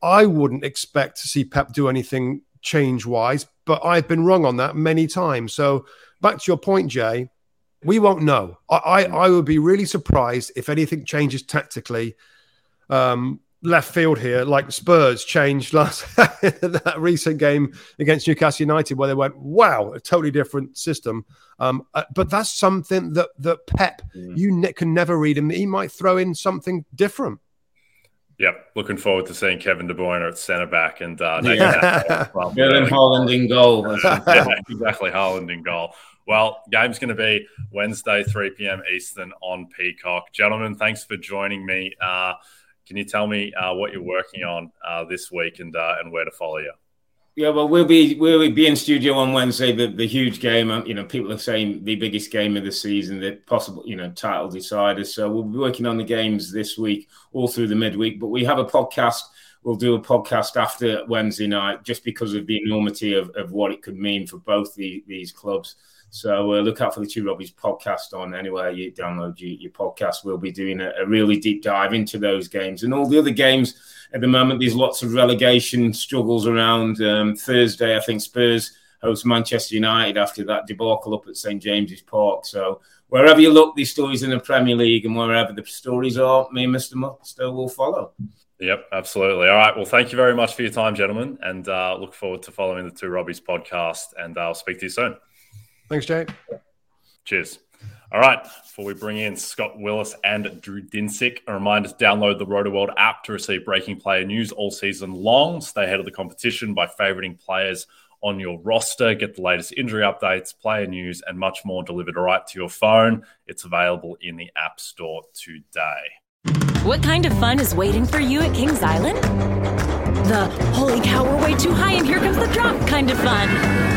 I 0.00 0.26
wouldn't 0.26 0.62
expect 0.62 1.20
to 1.22 1.26
see 1.26 1.44
Pep 1.44 1.72
do 1.72 1.88
anything 1.88 2.42
change 2.60 3.04
wise, 3.04 3.46
but 3.66 3.84
I've 3.84 4.08
been 4.08 4.24
wrong 4.24 4.46
on 4.46 4.56
that 4.56 4.76
many 4.76 5.06
times. 5.06 5.52
So 5.52 5.84
back 6.22 6.38
to 6.38 6.44
your 6.46 6.56
point, 6.56 6.90
Jay, 6.90 7.28
we 7.84 7.98
won't 7.98 8.22
know. 8.22 8.58
I, 8.70 8.76
I, 8.76 9.02
I 9.04 9.28
would 9.28 9.44
be 9.44 9.58
really 9.58 9.84
surprised 9.84 10.52
if 10.56 10.68
anything 10.70 11.04
changes 11.04 11.42
tactically. 11.42 12.16
Um, 12.88 13.40
left 13.62 13.92
field 13.92 14.18
here, 14.18 14.44
like 14.44 14.70
Spurs 14.70 15.24
changed 15.24 15.74
last 15.74 16.04
that 16.16 16.94
recent 16.98 17.38
game 17.38 17.74
against 17.98 18.26
Newcastle 18.26 18.64
United, 18.64 18.96
where 18.96 19.08
they 19.08 19.14
went, 19.14 19.36
"Wow, 19.36 19.92
a 19.92 20.00
totally 20.00 20.30
different 20.30 20.78
system." 20.78 21.24
Um, 21.58 21.86
uh, 21.94 22.04
but 22.14 22.30
that's 22.30 22.52
something 22.52 23.12
that 23.14 23.30
that 23.38 23.66
Pep, 23.66 24.02
mm. 24.14 24.36
you 24.36 24.52
ne- 24.52 24.72
can 24.72 24.94
never 24.94 25.18
read 25.18 25.38
him. 25.38 25.50
He 25.50 25.66
might 25.66 25.92
throw 25.92 26.16
in 26.16 26.34
something 26.34 26.84
different. 26.94 27.40
Yep, 28.38 28.72
looking 28.74 28.98
forward 28.98 29.26
to 29.26 29.34
seeing 29.34 29.58
Kevin 29.58 29.86
De 29.86 29.94
Bruyne 29.94 30.26
at 30.26 30.36
centre 30.36 30.66
back 30.66 31.00
and 31.00 31.20
uh, 31.22 31.40
yeah. 31.42 32.28
well, 32.34 32.52
Erling 32.58 32.84
Haaland 32.84 33.34
in 33.34 33.48
goal. 33.48 33.98
yeah, 34.04 34.46
exactly, 34.68 35.10
Haaland 35.10 35.50
in 35.50 35.62
goal. 35.62 35.94
Well, 36.26 36.62
game's 36.70 36.98
going 36.98 37.08
to 37.08 37.14
be 37.14 37.46
Wednesday, 37.72 38.24
3 38.24 38.50
p.m. 38.50 38.82
Eastern 38.92 39.32
on 39.40 39.68
Peacock. 39.68 40.32
Gentlemen, 40.32 40.74
thanks 40.74 41.04
for 41.04 41.16
joining 41.16 41.64
me. 41.64 41.94
Uh, 42.00 42.34
can 42.86 42.96
you 42.96 43.04
tell 43.04 43.26
me 43.26 43.54
uh, 43.54 43.74
what 43.74 43.92
you're 43.92 44.02
working 44.02 44.42
on 44.42 44.70
uh, 44.86 45.04
this 45.04 45.30
week 45.30 45.60
and 45.60 45.74
uh, 45.74 45.96
and 46.00 46.12
where 46.12 46.24
to 46.24 46.30
follow 46.30 46.58
you? 46.58 46.72
Yeah, 47.36 47.50
well, 47.50 47.68
we'll 47.68 47.84
be 47.84 48.14
we'll 48.14 48.50
be 48.50 48.66
in 48.66 48.76
studio 48.76 49.12
on 49.12 49.34
Wednesday. 49.34 49.70
The 49.70 49.88
the 49.88 50.06
huge 50.06 50.40
game, 50.40 50.70
um, 50.70 50.86
you 50.86 50.94
know, 50.94 51.04
people 51.04 51.30
are 51.32 51.38
saying 51.38 51.84
the 51.84 51.94
biggest 51.94 52.30
game 52.30 52.56
of 52.56 52.64
the 52.64 52.72
season, 52.72 53.20
the 53.20 53.32
possible, 53.32 53.82
you 53.84 53.94
know, 53.94 54.10
title 54.10 54.48
decider. 54.48 55.04
So 55.04 55.30
we'll 55.30 55.42
be 55.42 55.58
working 55.58 55.84
on 55.84 55.98
the 55.98 56.04
games 56.04 56.50
this 56.50 56.78
week, 56.78 57.10
all 57.32 57.46
through 57.46 57.66
the 57.68 57.74
midweek. 57.74 58.18
But 58.20 58.28
we 58.28 58.42
have 58.46 58.58
a 58.58 58.64
podcast. 58.64 59.20
We'll 59.62 59.76
do 59.76 59.96
a 59.96 60.00
podcast 60.00 60.56
after 60.56 61.04
Wednesday 61.08 61.46
night, 61.46 61.82
just 61.84 62.04
because 62.04 62.32
of 62.32 62.46
the 62.46 62.62
enormity 62.64 63.12
of, 63.12 63.28
of 63.36 63.52
what 63.52 63.70
it 63.70 63.82
could 63.82 63.98
mean 63.98 64.26
for 64.26 64.38
both 64.38 64.74
the, 64.74 65.04
these 65.06 65.30
clubs. 65.30 65.74
So 66.10 66.54
uh, 66.54 66.60
look 66.60 66.80
out 66.80 66.94
for 66.94 67.00
the 67.00 67.06
Two 67.06 67.24
Robbies 67.24 67.54
podcast 67.54 68.12
on 68.14 68.34
anywhere 68.34 68.70
you 68.70 68.92
download 68.92 69.40
your, 69.40 69.50
your 69.50 69.72
podcast. 69.72 70.24
We'll 70.24 70.38
be 70.38 70.52
doing 70.52 70.80
a, 70.80 70.92
a, 70.98 71.06
really 71.06 71.38
deep 71.38 71.62
dive 71.62 71.92
into 71.92 72.18
those 72.18 72.48
games 72.48 72.84
and 72.84 72.94
all 72.94 73.06
the 73.06 73.18
other 73.18 73.30
games. 73.30 73.74
At 74.14 74.20
the 74.20 74.28
moment, 74.28 74.60
there's 74.60 74.74
lots 74.74 75.02
of 75.02 75.12
relegation 75.12 75.92
struggles 75.92 76.46
around. 76.46 77.02
Um, 77.02 77.36
Thursday, 77.36 77.96
I 77.96 78.00
think 78.00 78.20
Spurs 78.20 78.72
host 79.02 79.26
Manchester 79.26 79.74
United 79.74 80.16
after 80.16 80.44
that 80.44 80.66
debacle 80.66 81.14
up 81.14 81.26
at 81.28 81.36
St 81.36 81.62
James's 81.62 82.02
Park. 82.02 82.46
So 82.46 82.80
wherever 83.08 83.40
you 83.40 83.52
look, 83.52 83.76
these 83.76 83.90
stories 83.90 84.22
in 84.22 84.30
the 84.30 84.40
Premier 84.40 84.76
League 84.76 85.04
and 85.04 85.16
wherever 85.16 85.52
the 85.52 85.64
stories 85.64 86.18
are, 86.18 86.48
me 86.52 86.64
and 86.64 86.74
Mr. 86.74 86.94
Mustoe 86.94 87.52
will 87.52 87.68
follow. 87.68 88.12
Yep, 88.58 88.86
absolutely. 88.92 89.48
All 89.48 89.56
right. 89.56 89.76
Well, 89.76 89.84
thank 89.84 90.12
you 90.12 90.16
very 90.16 90.34
much 90.34 90.54
for 90.54 90.62
your 90.62 90.70
time, 90.70 90.94
gentlemen, 90.94 91.38
and 91.42 91.68
uh, 91.68 91.96
look 92.00 92.14
forward 92.14 92.42
to 92.44 92.52
following 92.52 92.88
the 92.88 92.94
Two 92.94 93.08
Robbies 93.08 93.42
podcast. 93.42 94.14
And 94.18 94.38
I'll 94.38 94.54
speak 94.54 94.78
to 94.78 94.86
you 94.86 94.90
soon. 94.90 95.16
Thanks, 95.88 96.06
Jay. 96.06 96.26
Cheers. 97.24 97.58
All 98.12 98.20
right, 98.20 98.42
before 98.42 98.84
we 98.84 98.94
bring 98.94 99.18
in 99.18 99.36
Scott 99.36 99.78
Willis 99.78 100.14
and 100.22 100.60
Drew 100.60 100.80
Dinsick, 100.80 101.40
a 101.48 101.52
reminder 101.52 101.88
to 101.88 101.94
download 101.96 102.38
the 102.38 102.46
Rotoworld 102.46 102.94
app 102.96 103.24
to 103.24 103.32
receive 103.32 103.64
breaking 103.64 104.00
player 104.00 104.24
news 104.24 104.52
all 104.52 104.70
season 104.70 105.12
long. 105.12 105.60
Stay 105.60 105.84
ahead 105.84 105.98
of 105.98 106.04
the 106.04 106.12
competition 106.12 106.72
by 106.72 106.86
favoriting 106.86 107.38
players 107.38 107.86
on 108.22 108.38
your 108.38 108.60
roster. 108.60 109.14
Get 109.14 109.34
the 109.34 109.42
latest 109.42 109.74
injury 109.76 110.02
updates, 110.02 110.56
player 110.56 110.86
news, 110.86 111.20
and 111.26 111.36
much 111.36 111.64
more 111.64 111.82
delivered 111.82 112.16
right 112.16 112.46
to 112.46 112.58
your 112.58 112.68
phone. 112.68 113.24
It's 113.48 113.64
available 113.64 114.16
in 114.20 114.36
the 114.36 114.50
App 114.56 114.78
Store 114.78 115.22
today. 115.34 116.54
What 116.84 117.02
kind 117.02 117.26
of 117.26 117.36
fun 117.40 117.58
is 117.58 117.74
waiting 117.74 118.06
for 118.06 118.20
you 118.20 118.40
at 118.40 118.54
Kings 118.54 118.82
Island? 118.82 119.18
The 120.26 120.46
holy 120.74 121.00
cow, 121.00 121.24
we're 121.24 121.42
way 121.42 121.54
too 121.56 121.72
high 121.72 121.92
and 121.94 122.06
here 122.06 122.18
comes 122.18 122.36
the 122.36 122.46
drop 122.54 122.86
kind 122.86 123.10
of 123.10 123.18
fun 123.18 123.96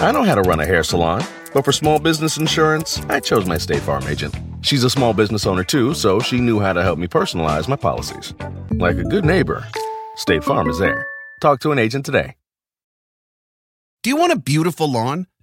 I 0.00 0.12
know 0.12 0.22
how 0.22 0.36
to 0.36 0.42
run 0.42 0.60
a 0.60 0.64
hair 0.64 0.84
salon, 0.84 1.24
but 1.52 1.64
for 1.64 1.72
small 1.72 1.98
business 1.98 2.36
insurance, 2.36 3.00
I 3.08 3.18
chose 3.18 3.46
my 3.46 3.58
State 3.58 3.82
Farm 3.82 4.04
agent. 4.06 4.32
She's 4.60 4.84
a 4.84 4.90
small 4.90 5.12
business 5.12 5.44
owner 5.44 5.64
too, 5.64 5.92
so 5.92 6.20
she 6.20 6.40
knew 6.40 6.60
how 6.60 6.72
to 6.72 6.84
help 6.84 7.00
me 7.00 7.08
personalize 7.08 7.66
my 7.66 7.74
policies. 7.74 8.32
Like 8.70 8.96
a 8.96 9.02
good 9.02 9.24
neighbor, 9.24 9.66
State 10.14 10.44
Farm 10.44 10.70
is 10.70 10.78
there. 10.78 11.04
Talk 11.40 11.58
to 11.62 11.72
an 11.72 11.80
agent 11.80 12.06
today. 12.06 12.36
Do 14.04 14.10
you 14.10 14.16
want 14.16 14.32
a 14.32 14.38
beautiful 14.38 14.88
lawn? 14.88 15.26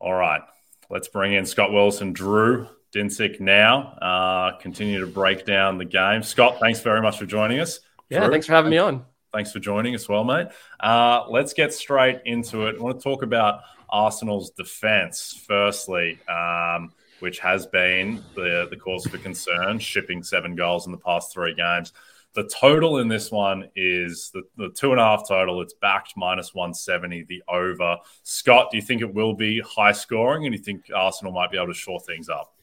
All 0.00 0.14
right, 0.14 0.40
let's 0.88 1.08
bring 1.08 1.34
in 1.34 1.44
Scott 1.44 1.72
Willis, 1.72 2.02
Drew 2.12 2.66
Dinsick 2.92 3.38
now. 3.38 3.92
Uh, 4.00 4.56
continue 4.58 5.00
to 5.00 5.06
break 5.06 5.44
down 5.44 5.78
the 5.78 5.84
game. 5.84 6.22
Scott, 6.22 6.58
thanks 6.58 6.80
very 6.80 7.02
much 7.02 7.18
for 7.18 7.26
joining 7.26 7.60
us. 7.60 7.80
Yeah, 8.08 8.20
Drew, 8.20 8.30
thanks 8.30 8.46
for 8.46 8.54
having 8.54 8.70
me 8.70 8.78
on. 8.78 9.04
Thanks 9.32 9.52
for 9.52 9.60
joining 9.60 9.94
us, 9.94 10.08
well, 10.08 10.24
mate. 10.24 10.48
Uh, 10.80 11.24
let's 11.28 11.52
get 11.52 11.72
straight 11.72 12.20
into 12.24 12.66
it. 12.66 12.76
I 12.78 12.82
want 12.82 12.98
to 12.98 13.04
talk 13.04 13.22
about 13.22 13.60
Arsenal's 13.88 14.50
defense, 14.50 15.44
firstly, 15.46 16.18
um, 16.28 16.92
which 17.20 17.38
has 17.38 17.66
been 17.66 18.24
the, 18.34 18.66
the 18.70 18.76
cause 18.76 19.06
for 19.06 19.18
concern, 19.18 19.78
shipping 19.78 20.22
seven 20.22 20.56
goals 20.56 20.86
in 20.86 20.92
the 20.92 20.98
past 20.98 21.32
three 21.32 21.54
games. 21.54 21.92
The 22.34 22.44
total 22.44 22.98
in 22.98 23.08
this 23.08 23.32
one 23.32 23.68
is 23.74 24.30
the, 24.32 24.42
the 24.56 24.70
two 24.70 24.92
and 24.92 25.00
a 25.00 25.04
half 25.04 25.26
total. 25.26 25.60
It's 25.62 25.74
backed 25.74 26.14
minus 26.16 26.54
170, 26.54 27.24
the 27.24 27.42
over. 27.48 27.96
Scott, 28.22 28.68
do 28.70 28.76
you 28.76 28.82
think 28.82 29.02
it 29.02 29.12
will 29.12 29.34
be 29.34 29.60
high 29.60 29.92
scoring 29.92 30.46
and 30.46 30.54
you 30.54 30.60
think 30.60 30.84
Arsenal 30.94 31.32
might 31.32 31.50
be 31.50 31.56
able 31.56 31.68
to 31.68 31.74
shore 31.74 32.00
things 32.00 32.28
up? 32.28 32.54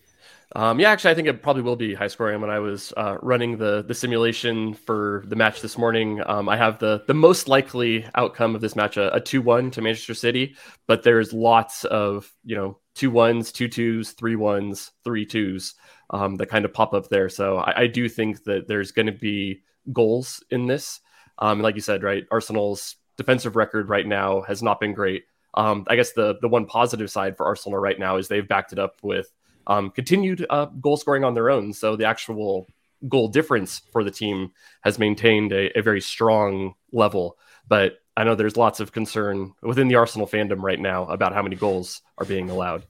Um, 0.56 0.80
yeah, 0.80 0.92
actually, 0.92 1.12
I 1.12 1.16
think 1.16 1.28
it 1.28 1.42
probably 1.44 1.62
will 1.62 1.76
be 1.76 1.94
high 1.94 2.08
scoring. 2.08 2.40
When 2.40 2.50
I 2.50 2.60
was 2.60 2.94
uh, 2.96 3.18
running 3.22 3.58
the 3.58 3.84
the 3.84 3.94
simulation 3.94 4.74
for 4.74 5.24
the 5.28 5.36
match 5.36 5.62
this 5.62 5.78
morning, 5.78 6.22
um, 6.26 6.48
I 6.48 6.56
have 6.56 6.80
the 6.80 7.04
the 7.06 7.14
most 7.14 7.50
likely 7.50 8.06
outcome 8.16 8.56
of 8.56 8.62
this 8.62 8.76
match 8.76 8.96
a 8.96 9.22
two 9.24 9.42
one 9.42 9.72
to 9.72 9.82
Manchester 9.82 10.14
City, 10.14 10.56
but 10.88 11.04
there's 11.04 11.34
lots 11.34 11.84
of 11.86 12.32
you 12.46 12.56
know 12.56 12.80
two 12.96 13.12
ones, 13.12 13.52
two 13.52 13.68
twos, 13.68 14.12
three 14.12 14.38
ones, 14.38 14.92
three 15.04 15.26
twos 15.26 15.76
um, 16.12 16.36
that 16.36 16.48
kind 16.48 16.64
of 16.64 16.74
pop 16.74 16.94
up 16.94 17.10
there. 17.10 17.28
So 17.28 17.58
I, 17.58 17.82
I 17.82 17.88
do 17.88 18.08
think 18.08 18.46
that 18.46 18.68
there's 18.68 18.94
going 18.94 19.08
to 19.08 19.12
be 19.12 19.64
goals 19.92 20.42
in 20.50 20.66
this. 20.66 21.02
Um, 21.40 21.62
like 21.62 21.76
you 21.76 21.82
said, 21.82 22.04
right, 22.04 22.26
Arsenal's 22.32 22.96
defensive 23.18 23.56
record 23.58 23.90
right 23.90 24.08
now 24.08 24.42
has 24.42 24.64
not 24.64 24.80
been 24.80 24.94
great. 24.94 25.26
Um, 25.56 25.86
I 25.88 25.98
guess 25.98 26.14
the 26.14 26.38
the 26.42 26.48
one 26.48 26.68
positive 26.68 27.12
side 27.12 27.36
for 27.36 27.46
Arsenal 27.46 27.80
right 27.80 28.00
now 28.00 28.16
is 28.16 28.30
they've 28.30 28.48
backed 28.48 28.72
it 28.72 28.80
up 28.80 28.96
with 29.04 29.30
um, 29.68 29.92
continued 29.92 30.46
uh, 30.50 30.66
goal 30.66 30.98
scoring 30.98 31.24
on 31.24 31.34
their 31.34 31.50
own. 31.50 31.74
So 31.74 31.96
the 31.96 32.06
actual 32.06 32.68
goal 33.08 33.28
difference 33.28 33.82
for 33.92 34.04
the 34.04 34.12
team 34.12 34.52
has 34.82 34.98
maintained 34.98 35.52
a, 35.52 35.78
a 35.78 35.82
very 35.82 36.02
strong 36.02 36.74
level. 36.92 37.38
But 37.68 38.00
I 38.16 38.24
know 38.24 38.34
there's 38.34 38.58
lots 38.58 38.80
of 38.80 38.92
concern 38.92 39.54
within 39.62 39.88
the 39.88 39.96
Arsenal 39.96 40.26
fandom 40.26 40.64
right 40.64 40.80
now 40.80 41.06
about 41.06 41.34
how 41.34 41.44
many 41.44 41.56
goals 41.56 42.02
are 42.18 42.26
being 42.26 42.50
allowed. 42.50 42.84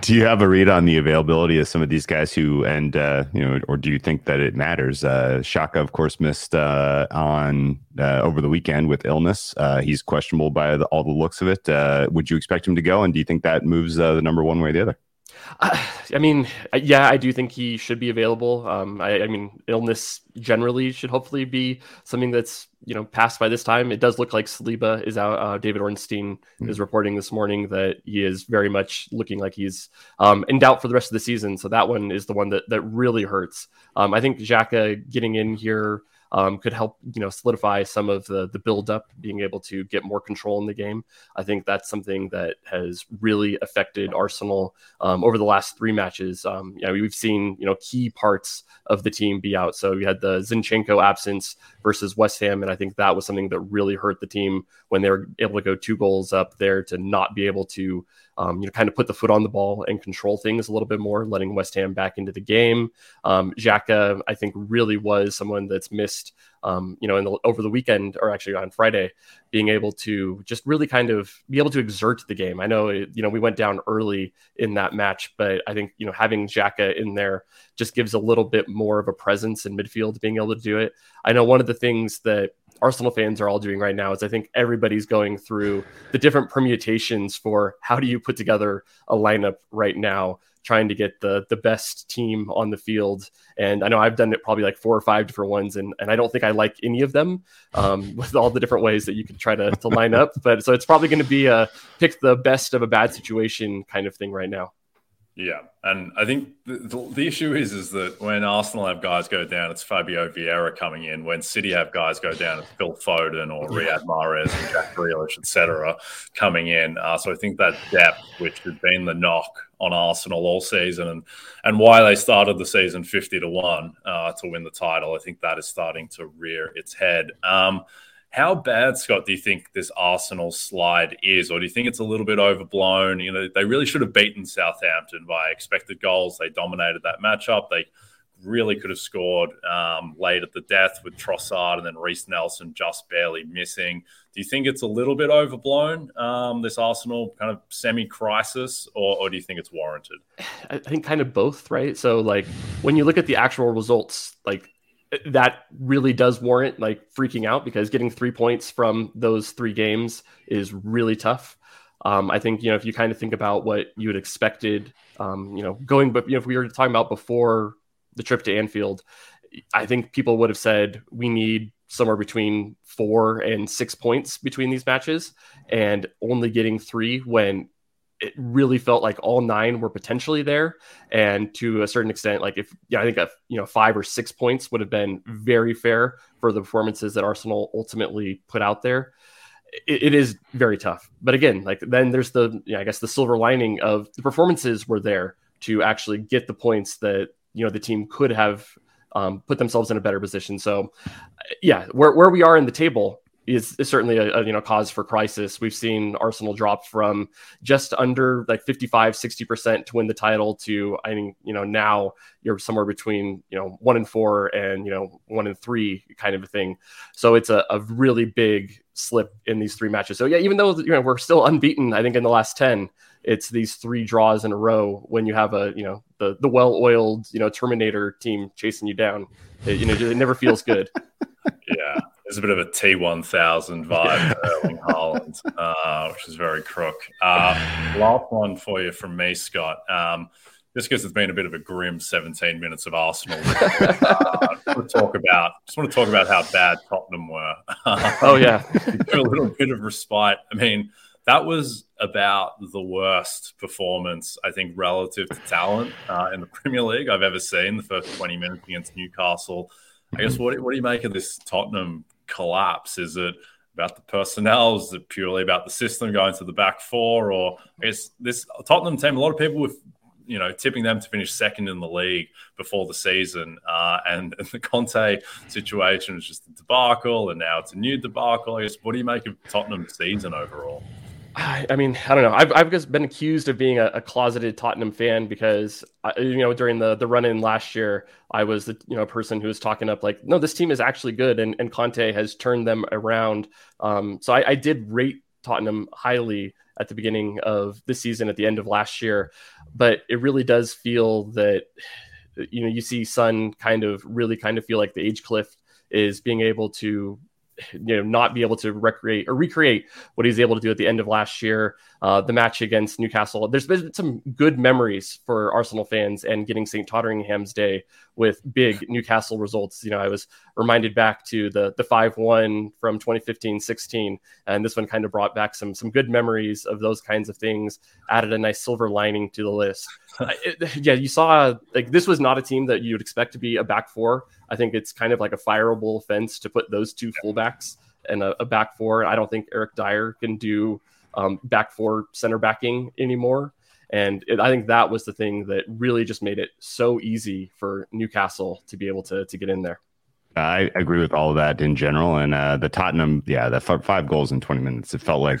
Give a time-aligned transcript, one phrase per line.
[0.00, 2.96] Do you have a read on the availability of some of these guys who, and
[2.96, 5.04] uh, you know, or do you think that it matters?
[5.04, 9.54] Uh, Xhaka, of course, missed uh, on uh, over the weekend with illness.
[9.56, 11.68] Uh, he's questionable by the, all the looks of it.
[11.68, 13.04] Uh, would you expect him to go?
[13.04, 14.98] And do you think that moves uh, the number one way or the other?
[15.60, 18.66] I mean, yeah, I do think he should be available.
[18.66, 23.48] Um, I, I, mean, illness generally should hopefully be something that's you know passed by
[23.48, 23.92] this time.
[23.92, 25.38] It does look like Saliba is out.
[25.38, 26.68] Uh, David Ornstein mm-hmm.
[26.68, 29.88] is reporting this morning that he is very much looking like he's
[30.18, 31.56] um, in doubt for the rest of the season.
[31.56, 33.68] So that one is the one that that really hurts.
[33.96, 36.02] Um, I think Xhaka getting in here
[36.34, 39.84] um, could help you know solidify some of the the build up, being able to
[39.84, 41.04] get more control in the game.
[41.36, 46.44] I think that's something that has really affected Arsenal um, over the last three matches.
[46.44, 49.76] Um, yeah, we've seen you know key parts of the team be out.
[49.76, 53.48] So we had the Zinchenko absence versus West Ham, and I think that was something
[53.50, 56.82] that really hurt the team when they were able to go two goals up there
[56.82, 58.04] to not be able to
[58.36, 60.72] um, you know, kind of put the foot on the ball and control things a
[60.72, 62.90] little bit more, letting West Ham back into the game.
[63.24, 67.62] Um, Xhaka, I think, really was someone that's missed, um, you know, in the, over
[67.62, 69.12] the weekend or actually on Friday,
[69.50, 72.60] being able to just really kind of be able to exert the game.
[72.60, 76.06] I know, you know, we went down early in that match, but I think, you
[76.06, 77.44] know, having Xhaka in there
[77.76, 80.78] just gives a little bit more of a presence in midfield, being able to do
[80.78, 80.92] it.
[81.24, 82.52] I know one of the things that
[82.84, 86.50] Arsenal fans are all doing right now is I think everybody's going through the different
[86.50, 91.46] permutations for how do you put together a lineup right now, trying to get the
[91.48, 93.30] the best team on the field.
[93.56, 96.10] And I know I've done it probably like four or five different ones, and, and
[96.10, 99.14] I don't think I like any of them um, with all the different ways that
[99.14, 100.32] you can try to, to line up.
[100.42, 103.84] But so it's probably going to be a pick the best of a bad situation
[103.84, 104.72] kind of thing right now.
[105.36, 109.26] Yeah, and I think the, the, the, issue is is that when Arsenal have guys
[109.26, 111.24] go down, it's Fabio Vieira coming in.
[111.24, 115.36] When City have guys go down, it's Phil Foden or Riyad Mahrez and Jack Grealish,
[115.36, 115.96] etc.,
[116.34, 116.96] coming in.
[116.98, 121.08] Uh, so I think that depth, which had been the knock on Arsenal all season,
[121.08, 121.24] and
[121.64, 125.18] and why they started the season fifty to one uh, to win the title, I
[125.18, 127.32] think that is starting to rear its head.
[127.42, 127.84] Um,
[128.34, 131.52] how bad, Scott, do you think this Arsenal slide is?
[131.52, 133.20] Or do you think it's a little bit overblown?
[133.20, 136.36] You know, they really should have beaten Southampton by expected goals.
[136.36, 137.70] They dominated that matchup.
[137.70, 137.86] They
[138.42, 142.74] really could have scored um, late at the death with Trossard and then Reiss Nelson
[142.74, 144.02] just barely missing.
[144.34, 148.88] Do you think it's a little bit overblown, um, this Arsenal kind of semi crisis,
[148.96, 150.18] or, or do you think it's warranted?
[150.70, 151.96] I think kind of both, right?
[151.96, 152.46] So, like,
[152.82, 154.73] when you look at the actual results, like,
[155.26, 160.22] that really does warrant like freaking out because getting three points from those three games
[160.46, 161.56] is really tough.
[162.04, 164.92] Um, I think you know if you kind of think about what you had expected,
[165.18, 167.74] um, you know, going but you know if we were talking about before
[168.16, 169.02] the trip to Anfield,
[169.72, 174.70] I think people would have said we need somewhere between four and six points between
[174.70, 175.32] these matches,
[175.68, 177.68] and only getting three when
[178.20, 180.76] it really felt like all nine were potentially there.
[181.10, 184.02] And to a certain extent, like if yeah, I think a, you know five or
[184.02, 188.82] six points would have been very fair for the performances that Arsenal ultimately put out
[188.82, 189.12] there.
[189.86, 191.10] it, it is very tough.
[191.20, 194.88] But again, like then there's the yeah, I guess the silver lining of the performances
[194.88, 198.66] were there to actually get the points that you know the team could have
[199.12, 200.58] um, put themselves in a better position.
[200.58, 200.92] So
[201.62, 204.60] yeah, where where we are in the table is, is certainly a, a, you know
[204.60, 205.60] cause for crisis.
[205.60, 207.28] We've seen Arsenal drop from
[207.62, 212.12] just under like 55 60% to win the title to I mean you know now
[212.42, 216.34] you're somewhere between you know 1 and 4 and you know 1 and 3 kind
[216.34, 216.76] of a thing.
[217.12, 220.18] So it's a, a really big slip in these three matches.
[220.18, 222.88] So yeah, even though you know we're still unbeaten I think in the last 10
[223.24, 226.48] it's these three draws in a row when you have a you know the the
[226.48, 229.26] well-oiled you know Terminator team chasing you down.
[229.66, 230.88] It, you know it never feels good.
[231.68, 232.00] yeah,
[232.34, 236.96] there's a bit of a T1000 vibe Erling Haaland, uh, which is very crook.
[237.22, 237.54] Uh,
[237.98, 239.78] last one for you from me, Scott.
[239.88, 240.30] Um,
[240.76, 243.38] just because it's been a bit of a grim 17 minutes of Arsenal.
[243.44, 247.54] uh, want to talk about just want to talk about how bad Tottenham were.
[247.86, 248.64] oh yeah,
[249.12, 250.38] a little bit of respite.
[250.50, 250.90] I mean,
[251.26, 256.82] that was about the worst performance I think relative to talent uh, in the Premier
[256.82, 257.76] League I've ever seen.
[257.76, 259.70] The first 20 minutes against Newcastle.
[260.12, 262.98] I guess what what do you make of this Tottenham collapse?
[262.98, 263.34] Is it
[263.74, 264.76] about the personnel?
[264.76, 267.32] Is it purely about the system going to the back four?
[267.32, 269.78] Or is this Tottenham team, a lot of people with
[270.26, 273.58] you know, tipping them to finish second in the league before the season.
[273.68, 277.98] Uh, and, and, the Conte situation was just a debacle, and now it's a new
[277.98, 278.56] debacle.
[278.56, 280.82] I guess, what do you make of Tottenham's season overall?
[281.36, 282.32] I mean, I don't know.
[282.32, 286.38] I've, I've just been accused of being a, a closeted Tottenham fan because, I, you
[286.38, 289.48] know, during the, the run in last year, I was the you know person who
[289.48, 292.66] was talking up like, no, this team is actually good, and, and Conte has turned
[292.66, 293.48] them around.
[293.80, 298.36] Um, so I, I did rate Tottenham highly at the beginning of the season, at
[298.36, 299.32] the end of last year,
[299.74, 301.64] but it really does feel that,
[302.50, 305.56] you know, you see Son kind of really kind of feel like the age cliff
[305.90, 307.18] is being able to
[307.72, 310.76] you know not be able to recreate or recreate what he's able to do at
[310.76, 313.48] the end of last year uh, the match against newcastle.
[313.48, 317.82] There's been some good memories for arsenal fans and getting st totteringham's day
[318.14, 319.82] with big newcastle results.
[319.82, 324.86] You know i was reminded back to the the 5-1 from 2015-16 and this one
[324.86, 327.78] kind of brought back some some good memories of those kinds of things
[328.10, 329.88] added a nice silver lining to the list.
[330.44, 333.56] It, yeah you saw like this was not a team that you'd expect to be
[333.56, 334.24] a back four.
[334.50, 337.78] I think it's kind of like a fireable offense to put those two fullbacks
[338.10, 339.06] and a, a back four.
[339.06, 340.82] I don't think Eric Dier can do
[341.16, 343.52] um, back four center backing anymore.
[343.90, 347.50] And it, I think that was the thing that really just made it so easy
[347.56, 349.80] for Newcastle to be able to to get in there.
[350.36, 352.16] I agree with all of that in general.
[352.16, 355.40] And uh, the Tottenham, yeah, the f- five goals in 20 minutes, it felt like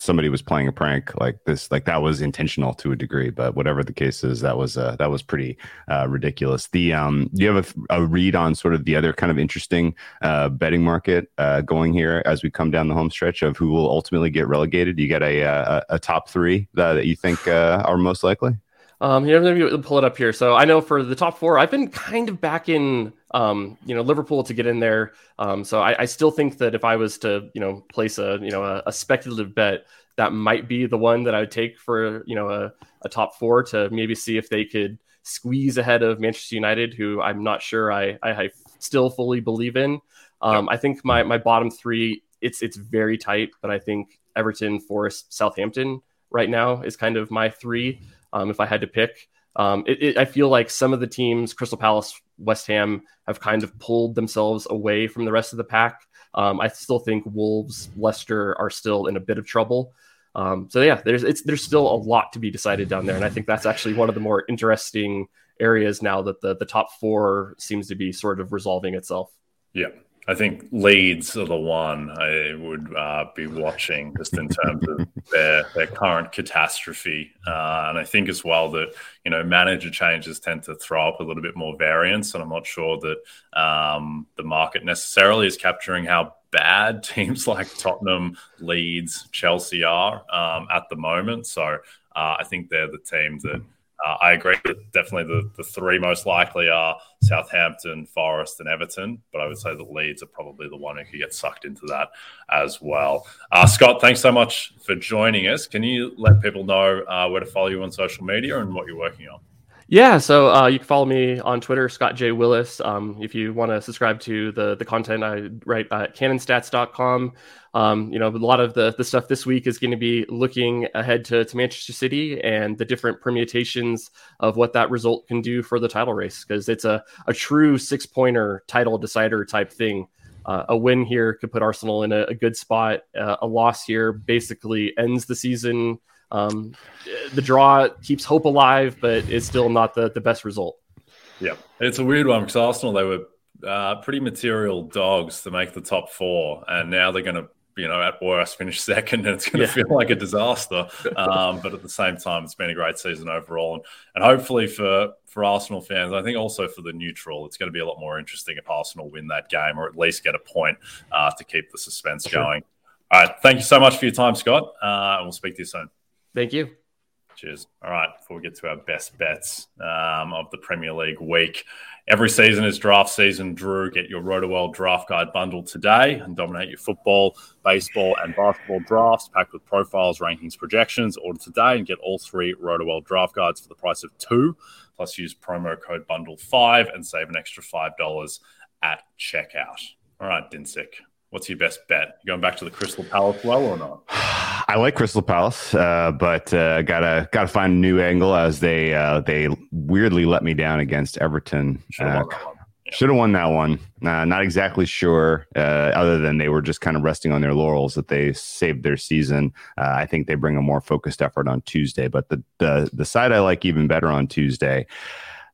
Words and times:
somebody 0.00 0.30
was 0.30 0.42
playing 0.42 0.66
a 0.66 0.72
prank 0.72 1.14
like 1.20 1.38
this 1.44 1.70
like 1.70 1.84
that 1.84 2.00
was 2.00 2.22
intentional 2.22 2.72
to 2.72 2.90
a 2.90 2.96
degree 2.96 3.28
but 3.28 3.54
whatever 3.54 3.84
the 3.84 3.92
case 3.92 4.24
is 4.24 4.40
that 4.40 4.56
was 4.56 4.76
uh, 4.76 4.96
that 4.98 5.10
was 5.10 5.22
pretty 5.22 5.56
uh, 5.88 6.06
ridiculous. 6.08 6.68
The 6.68 6.92
um 6.92 7.30
do 7.34 7.44
you 7.44 7.54
have 7.54 7.74
a, 7.90 7.96
a, 7.96 8.06
read 8.06 8.34
on 8.34 8.54
sort 8.54 8.74
of 8.74 8.84
the 8.84 8.96
other 8.96 9.12
kind 9.12 9.30
of 9.30 9.38
interesting 9.38 9.94
uh, 10.22 10.48
betting 10.48 10.82
market 10.82 11.30
uh, 11.38 11.60
going 11.60 11.92
here 11.92 12.22
as 12.24 12.42
we 12.42 12.50
come 12.50 12.70
down 12.70 12.88
the 12.88 12.94
home 12.94 13.10
stretch 13.10 13.42
of 13.42 13.56
who 13.56 13.68
will 13.68 13.88
ultimately 13.88 14.30
get 14.30 14.48
relegated? 14.48 14.98
You 14.98 15.08
got 15.08 15.22
a 15.22 15.40
a, 15.40 15.84
a 15.90 15.98
top 15.98 16.28
three 16.28 16.66
that, 16.74 16.94
that 16.94 17.06
you 17.06 17.14
think 17.14 17.46
uh, 17.46 17.82
are 17.86 17.98
most 17.98 18.24
likely 18.24 18.56
um, 19.00 19.24
here, 19.24 19.40
let 19.40 19.56
me 19.56 19.78
pull 19.78 19.98
it 19.98 20.04
up 20.04 20.16
here. 20.16 20.32
So 20.32 20.54
I 20.54 20.64
know 20.66 20.80
for 20.80 21.02
the 21.02 21.14
top 21.14 21.38
four, 21.38 21.58
I've 21.58 21.70
been 21.70 21.88
kind 21.88 22.28
of 22.28 22.40
back 22.40 22.68
in, 22.68 23.12
um, 23.32 23.78
you 23.86 23.94
know, 23.94 24.02
Liverpool 24.02 24.42
to 24.44 24.52
get 24.52 24.66
in 24.66 24.78
there. 24.78 25.12
Um, 25.38 25.64
so 25.64 25.80
I, 25.80 26.02
I, 26.02 26.04
still 26.04 26.30
think 26.30 26.58
that 26.58 26.74
if 26.74 26.84
I 26.84 26.96
was 26.96 27.16
to, 27.18 27.48
you 27.54 27.60
know, 27.60 27.84
place 27.90 28.18
a, 28.18 28.38
you 28.42 28.50
know, 28.50 28.62
a, 28.62 28.82
a, 28.86 28.92
speculative 28.92 29.54
bet, 29.54 29.86
that 30.16 30.34
might 30.34 30.68
be 30.68 30.84
the 30.84 30.98
one 30.98 31.22
that 31.24 31.34
I 31.34 31.40
would 31.40 31.50
take 31.50 31.78
for, 31.78 32.22
you 32.26 32.34
know, 32.34 32.50
a, 32.50 32.72
a 33.02 33.08
top 33.08 33.38
four 33.38 33.62
to 33.64 33.88
maybe 33.88 34.14
see 34.14 34.36
if 34.36 34.50
they 34.50 34.66
could 34.66 34.98
squeeze 35.22 35.78
ahead 35.78 36.02
of 36.02 36.20
Manchester 36.20 36.56
United, 36.56 36.92
who 36.92 37.22
I'm 37.22 37.42
not 37.42 37.62
sure 37.62 37.90
I, 37.90 38.18
I 38.22 38.50
still 38.80 39.08
fully 39.08 39.40
believe 39.40 39.76
in. 39.76 40.00
Um, 40.42 40.68
I 40.68 40.76
think 40.76 41.04
my 41.04 41.22
my 41.22 41.38
bottom 41.38 41.70
three, 41.70 42.22
it's 42.40 42.62
it's 42.62 42.76
very 42.76 43.16
tight, 43.18 43.50
but 43.62 43.70
I 43.70 43.78
think 43.78 44.18
Everton, 44.36 44.80
Forest, 44.80 45.32
Southampton 45.32 46.00
right 46.30 46.48
now 46.48 46.82
is 46.82 46.96
kind 46.96 47.16
of 47.16 47.30
my 47.30 47.50
three 47.50 48.00
um, 48.32 48.50
if 48.50 48.60
I 48.60 48.66
had 48.66 48.80
to 48.82 48.86
pick. 48.86 49.28
Um, 49.56 49.84
it, 49.86 50.02
it, 50.02 50.16
I 50.16 50.24
feel 50.24 50.48
like 50.48 50.70
some 50.70 50.92
of 50.92 51.00
the 51.00 51.06
teams, 51.06 51.54
Crystal 51.54 51.78
Palace, 51.78 52.20
West 52.38 52.66
Ham, 52.68 53.02
have 53.26 53.40
kind 53.40 53.62
of 53.62 53.76
pulled 53.78 54.14
themselves 54.14 54.66
away 54.70 55.08
from 55.08 55.24
the 55.24 55.32
rest 55.32 55.52
of 55.52 55.56
the 55.56 55.64
pack. 55.64 56.02
Um, 56.34 56.60
I 56.60 56.68
still 56.68 57.00
think 57.00 57.24
Wolves, 57.26 57.88
Leicester 57.96 58.56
are 58.58 58.70
still 58.70 59.06
in 59.06 59.16
a 59.16 59.20
bit 59.20 59.38
of 59.38 59.46
trouble. 59.46 59.92
Um, 60.34 60.68
so 60.70 60.80
yeah, 60.80 61.00
there's 61.04 61.24
it's 61.24 61.42
there's 61.42 61.64
still 61.64 61.92
a 61.92 61.96
lot 61.96 62.32
to 62.34 62.38
be 62.38 62.50
decided 62.50 62.88
down 62.88 63.06
there, 63.06 63.16
and 63.16 63.24
I 63.24 63.30
think 63.30 63.46
that's 63.46 63.66
actually 63.66 63.94
one 63.94 64.08
of 64.08 64.14
the 64.14 64.20
more 64.20 64.44
interesting 64.48 65.26
areas 65.58 66.02
now 66.02 66.22
that 66.22 66.40
the 66.40 66.56
the 66.56 66.64
top 66.64 66.92
four 67.00 67.56
seems 67.58 67.88
to 67.88 67.96
be 67.96 68.12
sort 68.12 68.40
of 68.40 68.52
resolving 68.52 68.94
itself. 68.94 69.32
Yeah, 69.72 69.88
I 70.28 70.34
think 70.34 70.68
Leeds 70.70 71.36
are 71.36 71.46
the 71.46 71.56
one 71.56 72.10
I 72.10 72.54
would 72.54 72.94
uh, 72.94 73.26
be 73.34 73.46
watching 73.46 74.14
just 74.16 74.36
in 74.36 74.48
terms 74.48 74.86
of 74.86 75.08
their 75.32 75.64
their 75.74 75.86
current 75.86 76.30
catastrophe, 76.30 77.32
uh, 77.46 77.86
and 77.88 77.98
I 77.98 78.04
think 78.04 78.28
as 78.28 78.44
well 78.44 78.70
that 78.72 78.92
you 79.24 79.30
know 79.30 79.42
manager 79.42 79.90
changes 79.90 80.38
tend 80.38 80.62
to 80.64 80.74
throw 80.74 81.08
up 81.08 81.20
a 81.20 81.22
little 81.22 81.42
bit 81.42 81.56
more 81.56 81.76
variance, 81.76 82.34
and 82.34 82.42
I'm 82.42 82.50
not 82.50 82.66
sure 82.66 82.98
that 83.00 83.58
um, 83.60 84.26
the 84.36 84.42
market 84.42 84.84
necessarily 84.84 85.46
is 85.46 85.56
capturing 85.56 86.04
how 86.04 86.34
bad 86.50 87.02
teams 87.04 87.46
like 87.46 87.68
Tottenham, 87.78 88.36
Leeds, 88.60 89.28
Chelsea 89.32 89.84
are 89.84 90.22
um, 90.32 90.68
at 90.72 90.84
the 90.90 90.96
moment. 90.96 91.46
So 91.46 91.78
uh, 92.14 92.36
I 92.38 92.44
think 92.44 92.68
they're 92.68 92.90
the 92.90 92.98
team 92.98 93.38
that 93.42 93.62
uh, 94.06 94.16
I 94.20 94.32
agree 94.32 94.56
that 94.64 94.92
definitely 94.92 95.24
the, 95.24 95.50
the 95.56 95.62
three 95.62 95.98
most 95.98 96.26
likely 96.26 96.68
are 96.68 96.96
Southampton, 97.22 98.06
Forest, 98.06 98.60
and 98.60 98.68
Everton. 98.68 99.22
But 99.32 99.42
I 99.42 99.46
would 99.46 99.58
say 99.58 99.76
the 99.76 99.84
Leeds 99.84 100.22
are 100.22 100.26
probably 100.26 100.68
the 100.68 100.76
one 100.76 100.96
who 100.96 101.04
could 101.04 101.18
get 101.18 101.34
sucked 101.34 101.64
into 101.64 101.86
that 101.88 102.08
as 102.50 102.80
well. 102.80 103.26
Uh, 103.52 103.66
Scott, 103.66 104.00
thanks 104.00 104.20
so 104.20 104.32
much 104.32 104.72
for 104.84 104.94
joining 104.94 105.48
us. 105.48 105.66
Can 105.66 105.82
you 105.82 106.12
let 106.16 106.40
people 106.40 106.64
know 106.64 107.02
uh, 107.02 107.28
where 107.28 107.40
to 107.40 107.46
follow 107.46 107.68
you 107.68 107.82
on 107.82 107.92
social 107.92 108.24
media 108.24 108.58
and 108.58 108.74
what 108.74 108.86
you're 108.86 108.98
working 108.98 109.28
on? 109.28 109.40
Yeah, 109.92 110.18
so 110.18 110.54
uh, 110.54 110.68
you 110.68 110.78
can 110.78 110.86
follow 110.86 111.04
me 111.04 111.40
on 111.40 111.60
Twitter, 111.60 111.88
Scott 111.88 112.14
J. 112.14 112.30
Willis. 112.30 112.80
Um, 112.80 113.16
if 113.20 113.34
you 113.34 113.52
want 113.52 113.72
to 113.72 113.82
subscribe 113.82 114.20
to 114.20 114.52
the 114.52 114.76
the 114.76 114.84
content 114.84 115.24
I 115.24 115.50
write 115.66 115.88
at 115.90 116.14
cannonstats.com. 116.14 117.32
Um, 117.74 118.12
you 118.12 118.20
know, 118.20 118.28
a 118.28 118.30
lot 118.30 118.60
of 118.60 118.74
the, 118.74 118.94
the 118.96 119.02
stuff 119.02 119.26
this 119.26 119.44
week 119.44 119.66
is 119.66 119.78
going 119.78 119.90
to 119.90 119.96
be 119.96 120.24
looking 120.28 120.86
ahead 120.94 121.24
to, 121.26 121.44
to 121.44 121.56
Manchester 121.56 121.92
City 121.92 122.40
and 122.40 122.78
the 122.78 122.84
different 122.84 123.20
permutations 123.20 124.12
of 124.38 124.56
what 124.56 124.72
that 124.74 124.90
result 124.90 125.26
can 125.26 125.40
do 125.40 125.60
for 125.60 125.80
the 125.80 125.88
title 125.88 126.14
race 126.14 126.44
because 126.44 126.68
it's 126.68 126.84
a, 126.84 127.02
a 127.26 127.32
true 127.32 127.76
six 127.76 128.06
pointer 128.06 128.62
title 128.68 128.96
decider 128.96 129.44
type 129.44 129.72
thing 129.72 130.06
uh, 130.46 130.64
a 130.68 130.76
win 130.76 131.04
here 131.04 131.34
could 131.34 131.52
put 131.52 131.62
Arsenal 131.62 132.02
in 132.02 132.12
a, 132.12 132.24
a 132.24 132.34
good 132.34 132.56
spot. 132.56 133.00
Uh, 133.18 133.36
a 133.42 133.46
loss 133.46 133.84
here 133.84 134.12
basically 134.12 134.92
ends 134.98 135.26
the 135.26 135.34
season. 135.34 135.98
Um, 136.32 136.74
the 137.34 137.42
draw 137.42 137.88
keeps 138.02 138.24
hope 138.24 138.44
alive, 138.44 138.96
but 139.00 139.28
it's 139.28 139.46
still 139.46 139.68
not 139.68 139.94
the, 139.94 140.10
the 140.10 140.20
best 140.20 140.44
result. 140.44 140.78
Yeah, 141.40 141.54
it's 141.80 141.98
a 141.98 142.04
weird 142.04 142.26
one 142.26 142.42
because 142.42 142.56
Arsenal 142.56 142.92
they 142.92 143.04
were 143.04 143.24
uh, 143.66 143.96
pretty 143.96 144.20
material 144.20 144.82
dogs 144.82 145.42
to 145.42 145.50
make 145.50 145.72
the 145.72 145.80
top 145.80 146.10
four, 146.10 146.64
and 146.68 146.90
now 146.90 147.10
they're 147.10 147.22
going 147.22 147.36
to 147.36 147.48
you 147.76 147.88
know, 147.88 148.02
at 148.02 148.20
worst 148.20 148.58
finish 148.58 148.80
second, 148.82 149.26
and 149.26 149.36
it's 149.36 149.48
going 149.48 149.60
to 149.60 149.66
yeah. 149.66 149.84
feel 149.84 149.96
like 149.96 150.10
a 150.10 150.14
disaster. 150.14 150.86
Um, 151.16 151.60
but 151.60 151.72
at 151.72 151.82
the 151.82 151.88
same 151.88 152.16
time, 152.16 152.44
it's 152.44 152.54
been 152.54 152.70
a 152.70 152.74
great 152.74 152.98
season 152.98 153.28
overall, 153.28 153.74
and 153.74 153.84
and 154.14 154.24
hopefully 154.24 154.66
for 154.66 155.12
for 155.26 155.44
Arsenal 155.44 155.80
fans, 155.80 156.12
I 156.12 156.22
think 156.22 156.36
also 156.36 156.68
for 156.68 156.82
the 156.82 156.92
neutral, 156.92 157.46
it's 157.46 157.56
going 157.56 157.68
to 157.68 157.72
be 157.72 157.80
a 157.80 157.86
lot 157.86 157.98
more 158.00 158.18
interesting 158.18 158.56
if 158.58 158.68
Arsenal 158.68 159.10
win 159.10 159.28
that 159.28 159.48
game 159.48 159.78
or 159.78 159.88
at 159.88 159.96
least 159.96 160.24
get 160.24 160.34
a 160.34 160.40
point 160.40 160.76
uh, 161.12 161.30
to 161.30 161.44
keep 161.44 161.70
the 161.70 161.78
suspense 161.78 162.28
sure. 162.28 162.42
going. 162.42 162.64
All 163.12 163.20
right, 163.20 163.34
thank 163.42 163.58
you 163.58 163.64
so 163.64 163.80
much 163.80 163.96
for 163.96 164.04
your 164.04 164.14
time, 164.14 164.34
Scott, 164.34 164.72
uh, 164.82 165.16
and 165.18 165.26
we'll 165.26 165.32
speak 165.32 165.54
to 165.54 165.60
you 165.60 165.66
soon. 165.66 165.88
Thank 166.34 166.52
you. 166.52 166.70
Cheers. 167.36 167.68
All 167.82 167.90
right, 167.90 168.08
before 168.18 168.36
we 168.36 168.42
get 168.42 168.54
to 168.56 168.68
our 168.68 168.76
best 168.76 169.16
bets 169.16 169.68
um, 169.80 170.34
of 170.34 170.50
the 170.50 170.58
Premier 170.58 170.92
League 170.92 171.20
week, 171.20 171.64
every 172.06 172.28
season 172.28 172.64
is 172.64 172.78
draft 172.78 173.08
season. 173.08 173.54
Drew, 173.54 173.90
get 173.90 174.10
your 174.10 174.20
Rotoworld 174.20 174.74
draft 174.74 175.08
guide 175.08 175.32
bundle 175.32 175.62
today 175.62 176.14
and 176.14 176.36
dominate 176.36 176.68
your 176.68 176.78
football, 176.78 177.36
baseball, 177.64 178.14
and 178.22 178.36
basketball 178.36 178.80
drafts 178.80 179.30
packed 179.34 179.54
with 179.54 179.64
profiles, 179.64 180.18
rankings, 180.18 180.58
projections. 180.58 181.16
Order 181.16 181.38
today 181.38 181.78
and 181.78 181.86
get 181.86 181.98
all 182.00 182.18
three 182.18 182.54
Rotoworld 182.54 183.06
draft 183.06 183.34
guides 183.34 183.60
for 183.60 183.68
the 183.68 183.74
price 183.74 184.02
of 184.02 184.10
two. 184.18 184.54
Plus, 184.96 185.16
use 185.16 185.34
promo 185.34 185.80
code 185.80 186.06
bundle5 186.06 186.94
and 186.94 187.06
save 187.06 187.30
an 187.30 187.36
extra 187.36 187.62
$5 187.62 188.40
at 188.82 189.02
checkout. 189.18 189.80
All 190.20 190.28
right, 190.28 190.44
Dinsick. 190.50 190.88
What's 191.30 191.48
your 191.48 191.56
best 191.56 191.80
bet? 191.88 192.18
You 192.22 192.32
going 192.32 192.42
back 192.42 192.56
to 192.56 192.66
the 192.66 192.70
Crystal 192.70 193.04
Palace 193.04 193.42
well 193.44 193.64
or 193.64 193.78
not? 193.78 194.02
I 194.70 194.76
like 194.76 194.94
Crystal 194.94 195.20
Palace, 195.20 195.74
uh, 195.74 196.12
but 196.12 196.54
uh, 196.54 196.82
gotta 196.82 197.28
gotta 197.32 197.48
find 197.48 197.72
a 197.72 197.76
new 197.76 198.00
angle 198.00 198.36
as 198.36 198.60
they 198.60 198.94
uh, 198.94 199.18
they 199.18 199.48
weirdly 199.72 200.26
let 200.26 200.44
me 200.44 200.54
down 200.54 200.78
against 200.78 201.18
Everton. 201.18 201.82
Should 201.90 202.06
have 202.06 202.26
won, 202.28 202.54
yeah. 203.00 203.16
won 203.16 203.32
that 203.32 203.46
one. 203.46 203.80
not 204.00 204.42
exactly 204.42 204.86
sure, 204.86 205.48
uh, 205.56 205.90
other 205.96 206.18
than 206.18 206.38
they 206.38 206.48
were 206.48 206.62
just 206.62 206.80
kind 206.80 206.96
of 206.96 207.02
resting 207.02 207.32
on 207.32 207.40
their 207.40 207.52
laurels 207.52 207.94
that 207.94 208.06
they 208.06 208.32
saved 208.32 208.84
their 208.84 208.96
season. 208.96 209.52
Uh, 209.76 209.94
I 209.96 210.06
think 210.06 210.28
they 210.28 210.36
bring 210.36 210.56
a 210.56 210.62
more 210.62 210.80
focused 210.80 211.20
effort 211.20 211.48
on 211.48 211.62
Tuesday, 211.62 212.06
but 212.06 212.28
the 212.28 212.40
the 212.58 212.88
the 212.92 213.04
side 213.04 213.32
I 213.32 213.40
like 213.40 213.64
even 213.64 213.88
better 213.88 214.06
on 214.06 214.28
Tuesday 214.28 214.86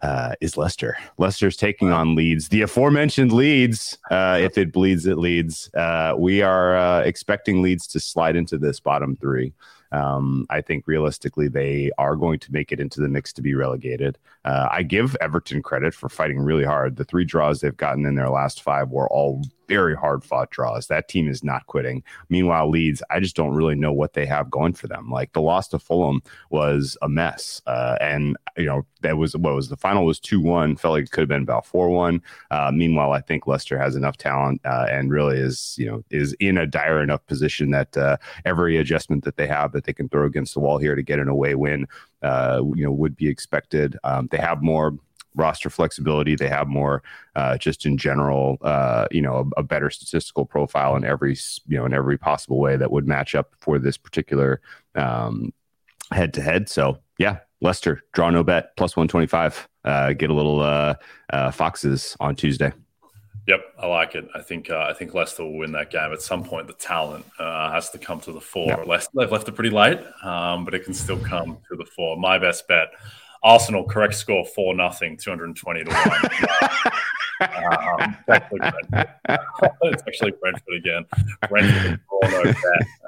uh, 0.07 0.35
is 0.40 0.57
Leicester. 0.57 0.97
Leicester's 1.19 1.57
taking 1.57 1.90
on 1.90 2.14
Leeds. 2.14 2.49
The 2.49 2.62
aforementioned 2.62 3.33
Leeds, 3.33 3.99
uh, 4.11 4.38
if 4.40 4.57
it 4.57 4.73
bleeds, 4.73 5.07
it 5.07 5.19
leads. 5.19 5.69
Uh, 5.75 6.14
we 6.16 6.42
are 6.42 6.77
uh, 6.77 7.01
expecting 7.01 7.61
Leeds 7.61 7.88
to 7.88 7.99
slide 7.99 8.37
into 8.37 8.57
this 8.57 8.79
bottom 8.79 9.16
three. 9.16 9.53
Um, 9.92 10.46
I 10.51 10.61
think 10.61 10.87
realistically, 10.87 11.49
they 11.49 11.90
are 11.99 12.16
going 12.16 12.38
to 12.40 12.53
make 12.53 12.72
it 12.72 12.81
into 12.81 13.01
the 13.01 13.09
mix 13.09 13.33
to 13.35 13.42
be 13.42 13.55
relegated. 13.55 14.18
Uh, 14.44 14.68
I 14.70 14.83
give 14.83 15.16
Everton 15.20 15.62
credit 15.62 15.94
for 15.94 16.09
fighting 16.09 16.40
really 16.40 16.64
hard. 16.64 16.96
The 16.96 17.05
three 17.05 17.25
draws 17.25 17.61
they've 17.61 17.77
gotten 17.77 18.07
in 18.07 18.14
their 18.14 18.31
last 18.31 18.62
five 18.62 18.90
were 18.90 19.09
all 19.09 19.42
very 19.68 19.96
hard 19.96 20.25
fought 20.25 20.51
draws. 20.51 20.87
That 20.87 21.09
team 21.09 21.29
is 21.29 21.42
not 21.42 21.66
quitting. 21.66 22.03
Meanwhile, 22.29 22.70
Leeds, 22.70 23.03
I 23.11 23.20
just 23.20 23.37
don't 23.37 23.55
really 23.55 23.75
know 23.75 23.92
what 23.92 24.12
they 24.12 24.27
have 24.27 24.51
going 24.51 24.75
for 24.75 24.87
them. 24.87 25.11
Like 25.11 25.33
the 25.33 25.40
loss 25.40 25.68
to 25.68 25.79
Fulham 25.79 26.22
was 26.51 26.96
a 27.03 27.09
mess. 27.09 27.61
Uh, 27.66 27.96
and, 28.01 28.37
you 28.57 28.66
know, 28.66 28.87
that 29.03 29.16
was 29.16 29.37
what 29.37 29.55
was 29.55 29.68
the 29.68 29.77
final 29.77 30.05
was 30.05 30.20
2 30.20 30.40
1. 30.40 30.77
Felt 30.77 30.92
like 30.92 31.05
it 31.05 31.11
could 31.11 31.22
have 31.22 31.29
been 31.29 31.42
about 31.42 31.66
4 31.66 31.90
1. 31.90 32.22
Uh, 32.51 32.70
meanwhile, 32.72 33.12
I 33.12 33.20
think 33.20 33.46
Leicester 33.46 33.79
has 33.79 33.96
enough 33.96 34.16
talent 34.16 34.61
uh, 34.64 34.87
and 34.90 35.11
really 35.11 35.38
is, 35.38 35.77
you 35.79 35.87
know, 35.87 36.03
is 36.11 36.33
in 36.35 36.59
a 36.59 36.66
dire 36.66 37.03
enough 37.03 37.25
position 37.27 37.70
that 37.70 37.96
uh, 37.96 38.16
every 38.44 38.77
adjustment 38.77 39.25
that 39.25 39.37
they 39.37 39.46
have 39.46 39.72
that 39.76 39.84
they 39.84 39.92
can 39.92 40.08
throw 40.08 40.26
against 40.26 40.54
the 40.54 40.60
wall 40.60 40.78
here 40.78 40.94
to 40.94 41.02
get 41.02 41.18
an 41.18 41.28
away 41.28 41.54
win, 41.54 41.86
uh, 42.22 42.62
you 42.74 42.84
know, 42.84 42.90
would 42.90 43.16
be 43.16 43.28
expected. 43.28 43.96
Um, 44.02 44.28
they 44.30 44.38
have 44.38 44.62
more 44.62 44.96
roster 45.34 45.70
flexibility. 45.70 46.34
They 46.34 46.48
have 46.48 46.66
more, 46.66 47.02
uh, 47.34 47.58
just 47.58 47.86
in 47.86 47.98
general, 47.98 48.58
uh, 48.62 49.06
you 49.10 49.22
know, 49.22 49.50
a, 49.56 49.60
a, 49.60 49.62
better 49.62 49.90
statistical 49.90 50.46
profile 50.46 50.96
in 50.96 51.04
every, 51.04 51.36
you 51.66 51.76
know, 51.76 51.84
in 51.84 51.92
every 51.92 52.16
possible 52.16 52.58
way 52.58 52.76
that 52.76 52.90
would 52.90 53.06
match 53.06 53.34
up 53.34 53.54
for 53.60 53.78
this 53.78 53.98
particular 53.98 54.60
head 56.12 56.32
to 56.34 56.40
head. 56.40 56.68
So 56.68 56.98
yeah, 57.18 57.38
Leicester 57.60 58.02
draw 58.12 58.30
no 58.30 58.42
bet 58.42 58.76
plus 58.76 58.96
one 58.96 59.08
twenty 59.08 59.26
five. 59.26 59.68
Uh, 59.84 60.12
get 60.12 60.30
a 60.30 60.34
little 60.34 60.60
uh, 60.60 60.94
uh, 61.30 61.50
foxes 61.50 62.16
on 62.18 62.34
Tuesday. 62.34 62.72
Yep, 63.46 63.74
I 63.78 63.87
like 63.87 64.16
it. 64.16 64.28
I 64.35 64.42
think 64.42 64.70
uh, 64.70 64.87
I 64.90 64.92
think 64.92 65.14
Leicester 65.14 65.44
will 65.44 65.56
win 65.56 65.70
that 65.72 65.90
game 65.90 66.12
at 66.12 66.20
some 66.20 66.42
point. 66.42 66.66
The 66.66 66.72
talent 66.72 67.24
uh, 67.38 67.70
has 67.70 67.90
to 67.90 67.98
come 67.98 68.20
to 68.22 68.32
the 68.32 68.40
fore. 68.40 68.66
Yep. 68.66 68.87
Leicester, 68.87 69.11
they've 69.14 69.30
left 69.30 69.46
it 69.46 69.52
pretty 69.52 69.70
late, 69.70 70.00
um, 70.24 70.64
but 70.64 70.74
it 70.74 70.85
can 70.85 70.92
still 70.92 71.18
come 71.18 71.59
to 71.70 71.76
the 71.76 71.85
fore. 71.85 72.16
My 72.16 72.38
best 72.38 72.66
bet: 72.66 72.88
Arsenal 73.44 73.85
correct 73.85 74.14
score 74.14 74.44
four 74.44 74.74
nothing, 74.74 75.16
two 75.16 75.30
hundred 75.30 75.44
and 75.44 75.56
twenty 75.56 75.85
to 75.85 75.90
one. 75.90 76.24
um, 78.00 78.16
it's 79.82 80.02
actually 80.09 80.32
Brentford 80.32 80.74
again. 80.74 81.06
Brentford 81.48 82.00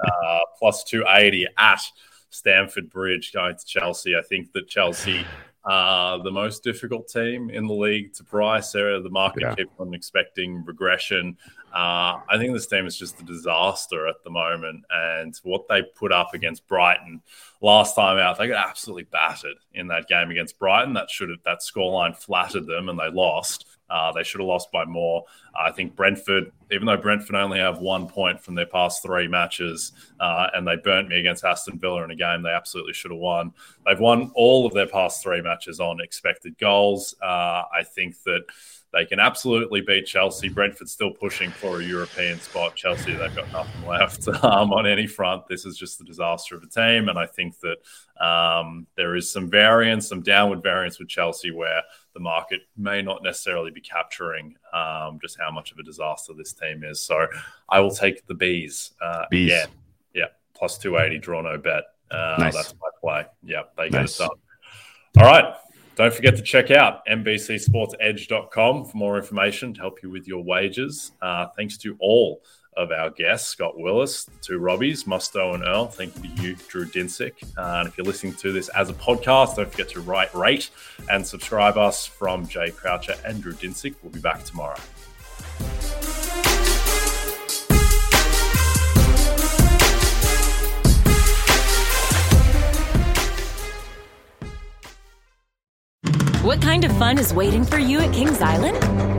uh, 0.05 0.39
plus 0.57 0.85
two 0.85 1.03
eighty 1.09 1.47
at 1.57 1.81
Stamford 2.29 2.89
Bridge 2.89 3.33
going 3.33 3.57
to 3.57 3.65
Chelsea. 3.65 4.15
I 4.15 4.21
think 4.21 4.53
that 4.53 4.69
Chelsea 4.69 5.25
are 5.69 6.23
the 6.23 6.31
most 6.31 6.63
difficult 6.63 7.07
team 7.07 7.51
in 7.51 7.67
the 7.67 7.73
league 7.73 8.11
to 8.13 8.23
price. 8.23 8.73
Area 8.73 8.99
the 8.99 9.09
market 9.09 9.43
yeah. 9.43 9.53
keeps 9.53 9.71
on 9.77 9.93
expecting 9.93 10.65
regression. 10.65 11.37
Uh, 11.71 12.17
I 12.27 12.37
think 12.37 12.53
this 12.53 12.65
team 12.65 12.87
is 12.87 12.97
just 12.97 13.21
a 13.21 13.23
disaster 13.23 14.07
at 14.07 14.23
the 14.23 14.31
moment, 14.31 14.83
and 14.89 15.39
what 15.43 15.67
they 15.67 15.83
put 15.83 16.11
up 16.11 16.33
against 16.33 16.67
Brighton 16.67 17.21
last 17.61 17.95
time 17.95 18.17
out, 18.17 18.39
they 18.39 18.47
got 18.47 18.67
absolutely 18.67 19.03
battered 19.03 19.57
in 19.75 19.87
that 19.89 20.07
game 20.07 20.31
against 20.31 20.57
Brighton. 20.57 20.93
That 20.93 21.11
should 21.11 21.29
have 21.29 21.43
that 21.45 21.59
scoreline 21.59 22.17
flattered 22.17 22.65
them, 22.65 22.89
and 22.89 22.97
they 22.97 23.11
lost. 23.11 23.67
Uh, 23.89 24.11
they 24.11 24.23
should 24.23 24.39
have 24.39 24.47
lost 24.47 24.71
by 24.71 24.85
more. 24.85 25.23
I 25.59 25.71
think 25.71 25.95
Brentford, 25.95 26.51
even 26.71 26.85
though 26.85 26.97
Brentford 26.97 27.35
only 27.35 27.59
have 27.59 27.79
one 27.79 28.07
point 28.07 28.39
from 28.39 28.55
their 28.55 28.65
past 28.65 29.01
three 29.01 29.27
matches, 29.27 29.91
uh, 30.19 30.47
and 30.53 30.67
they 30.67 30.75
burnt 30.77 31.09
me 31.09 31.19
against 31.19 31.43
Aston 31.43 31.79
Villa 31.79 32.03
in 32.03 32.11
a 32.11 32.15
game 32.15 32.43
they 32.43 32.49
absolutely 32.49 32.93
should 32.93 33.11
have 33.11 33.19
won. 33.19 33.51
They've 33.85 33.99
won 33.99 34.31
all 34.35 34.65
of 34.65 34.73
their 34.73 34.87
past 34.87 35.23
three 35.23 35.41
matches 35.41 35.79
on 35.79 36.01
expected 36.01 36.57
goals. 36.57 37.15
Uh, 37.21 37.63
I 37.73 37.83
think 37.83 38.21
that 38.23 38.43
they 38.91 39.05
can 39.05 39.19
absolutely 39.19 39.81
beat 39.81 40.07
Chelsea. 40.07 40.49
Brentford 40.49 40.89
still 40.89 41.11
pushing 41.11 41.51
for 41.51 41.79
a 41.79 41.83
European 41.83 42.39
spot. 42.39 42.75
Chelsea, 42.75 43.13
they've 43.13 43.35
got 43.35 43.51
nothing 43.51 43.87
left 43.87 44.27
um, 44.43 44.73
on 44.73 44.87
any 44.87 45.05
front. 45.05 45.47
This 45.47 45.65
is 45.65 45.77
just 45.77 45.99
the 45.99 46.05
disaster 46.05 46.55
of 46.55 46.63
a 46.63 46.67
team. 46.67 47.07
And 47.07 47.17
I 47.17 47.27
think 47.27 47.55
that 47.59 48.25
um, 48.25 48.87
there 48.95 49.15
is 49.15 49.31
some 49.31 49.49
variance, 49.49 50.07
some 50.07 50.21
downward 50.21 50.63
variance 50.63 50.97
with 50.97 51.07
Chelsea 51.07 51.51
where 51.51 51.83
the 52.19 52.23
market 52.23 52.61
may 52.77 53.01
not 53.01 53.23
necessarily 53.23 53.71
be 53.71 53.79
capturing 53.79 54.55
um, 54.73 55.19
just 55.21 55.37
how 55.39 55.49
much 55.49 55.71
of 55.71 55.79
a 55.79 55.83
disaster 55.83 56.33
this 56.33 56.53
team 56.53 56.83
is. 56.83 57.01
So 57.01 57.27
I 57.69 57.79
will 57.79 57.91
take 57.91 58.27
the 58.27 58.33
bees. 58.33 58.91
Uh, 59.01 59.25
bees. 59.31 59.51
Again. 59.51 59.69
Yeah. 60.13 60.25
Plus 60.53 60.77
280, 60.77 61.19
draw 61.19 61.41
no 61.41 61.57
bet. 61.57 61.83
Uh, 62.11 62.35
nice. 62.39 62.53
That's 62.53 62.73
my 62.73 62.89
play. 62.99 63.25
Yeah. 63.43 63.63
They 63.77 63.89
get 63.89 64.01
nice. 64.01 64.19
it 64.19 64.23
done. 64.23 64.29
All 65.17 65.23
right. 65.23 65.53
Don't 65.95 66.13
forget 66.13 66.35
to 66.35 66.41
check 66.41 66.71
out 66.71 67.05
NBCSportsEdge.com 67.07 68.85
for 68.85 68.97
more 68.97 69.17
information 69.17 69.73
to 69.73 69.81
help 69.81 70.03
you 70.03 70.09
with 70.09 70.27
your 70.27 70.43
wages. 70.43 71.13
Uh, 71.21 71.47
thanks 71.57 71.77
to 71.77 71.95
all 71.99 72.41
of 72.79 72.91
our 72.91 73.09
guests, 73.09 73.49
Scott 73.49 73.77
Willis, 73.77 74.23
the 74.23 74.31
two 74.41 74.59
Robbies, 74.59 75.03
Mustoe 75.05 75.53
and 75.53 75.63
Earle. 75.63 75.87
Thank 75.87 76.15
you 76.15 76.21
to 76.21 76.41
you, 76.41 76.55
Drew 76.69 76.85
Dinsick. 76.85 77.33
Uh, 77.57 77.79
and 77.79 77.87
if 77.89 77.97
you're 77.97 78.05
listening 78.05 78.33
to 78.35 78.53
this 78.53 78.69
as 78.69 78.89
a 78.89 78.93
podcast, 78.93 79.57
don't 79.57 79.69
forget 79.69 79.89
to 79.89 79.99
write, 79.99 80.33
rate, 80.33 80.69
and 81.11 81.27
subscribe 81.27 81.77
us 81.77 82.05
from 82.05 82.47
Jay 82.47 82.71
Croucher 82.71 83.15
and 83.25 83.43
Drew 83.43 83.53
Dinsick. 83.53 83.95
We'll 84.01 84.13
be 84.13 84.21
back 84.21 84.45
tomorrow. 84.45 84.79
What 96.41 96.61
kind 96.61 96.85
of 96.85 96.97
fun 96.97 97.19
is 97.19 97.33
waiting 97.33 97.65
for 97.65 97.77
you 97.77 97.99
at 97.99 98.13
Kings 98.13 98.41
Island? 98.41 99.18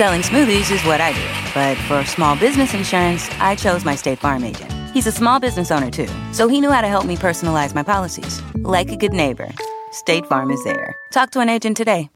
Selling 0.00 0.22
smoothies 0.22 0.70
is 0.74 0.82
what 0.86 0.98
I 0.98 1.12
do, 1.12 1.28
but 1.52 1.76
for 1.86 2.02
small 2.08 2.34
business 2.34 2.72
insurance, 2.72 3.28
I 3.38 3.54
chose 3.54 3.84
my 3.84 3.96
State 3.96 4.18
Farm 4.18 4.42
agent. 4.44 4.72
He's 4.94 5.06
a 5.06 5.12
small 5.12 5.38
business 5.38 5.70
owner 5.70 5.90
too, 5.90 6.08
so 6.32 6.48
he 6.48 6.58
knew 6.62 6.70
how 6.70 6.80
to 6.80 6.88
help 6.88 7.04
me 7.04 7.16
personalize 7.16 7.74
my 7.74 7.82
policies. 7.82 8.40
Like 8.64 8.90
a 8.90 8.96
good 8.96 9.12
neighbor, 9.12 9.50
State 9.92 10.24
Farm 10.24 10.50
is 10.52 10.64
there. 10.64 10.96
Talk 11.10 11.28
to 11.32 11.40
an 11.40 11.50
agent 11.50 11.76
today. 11.76 12.08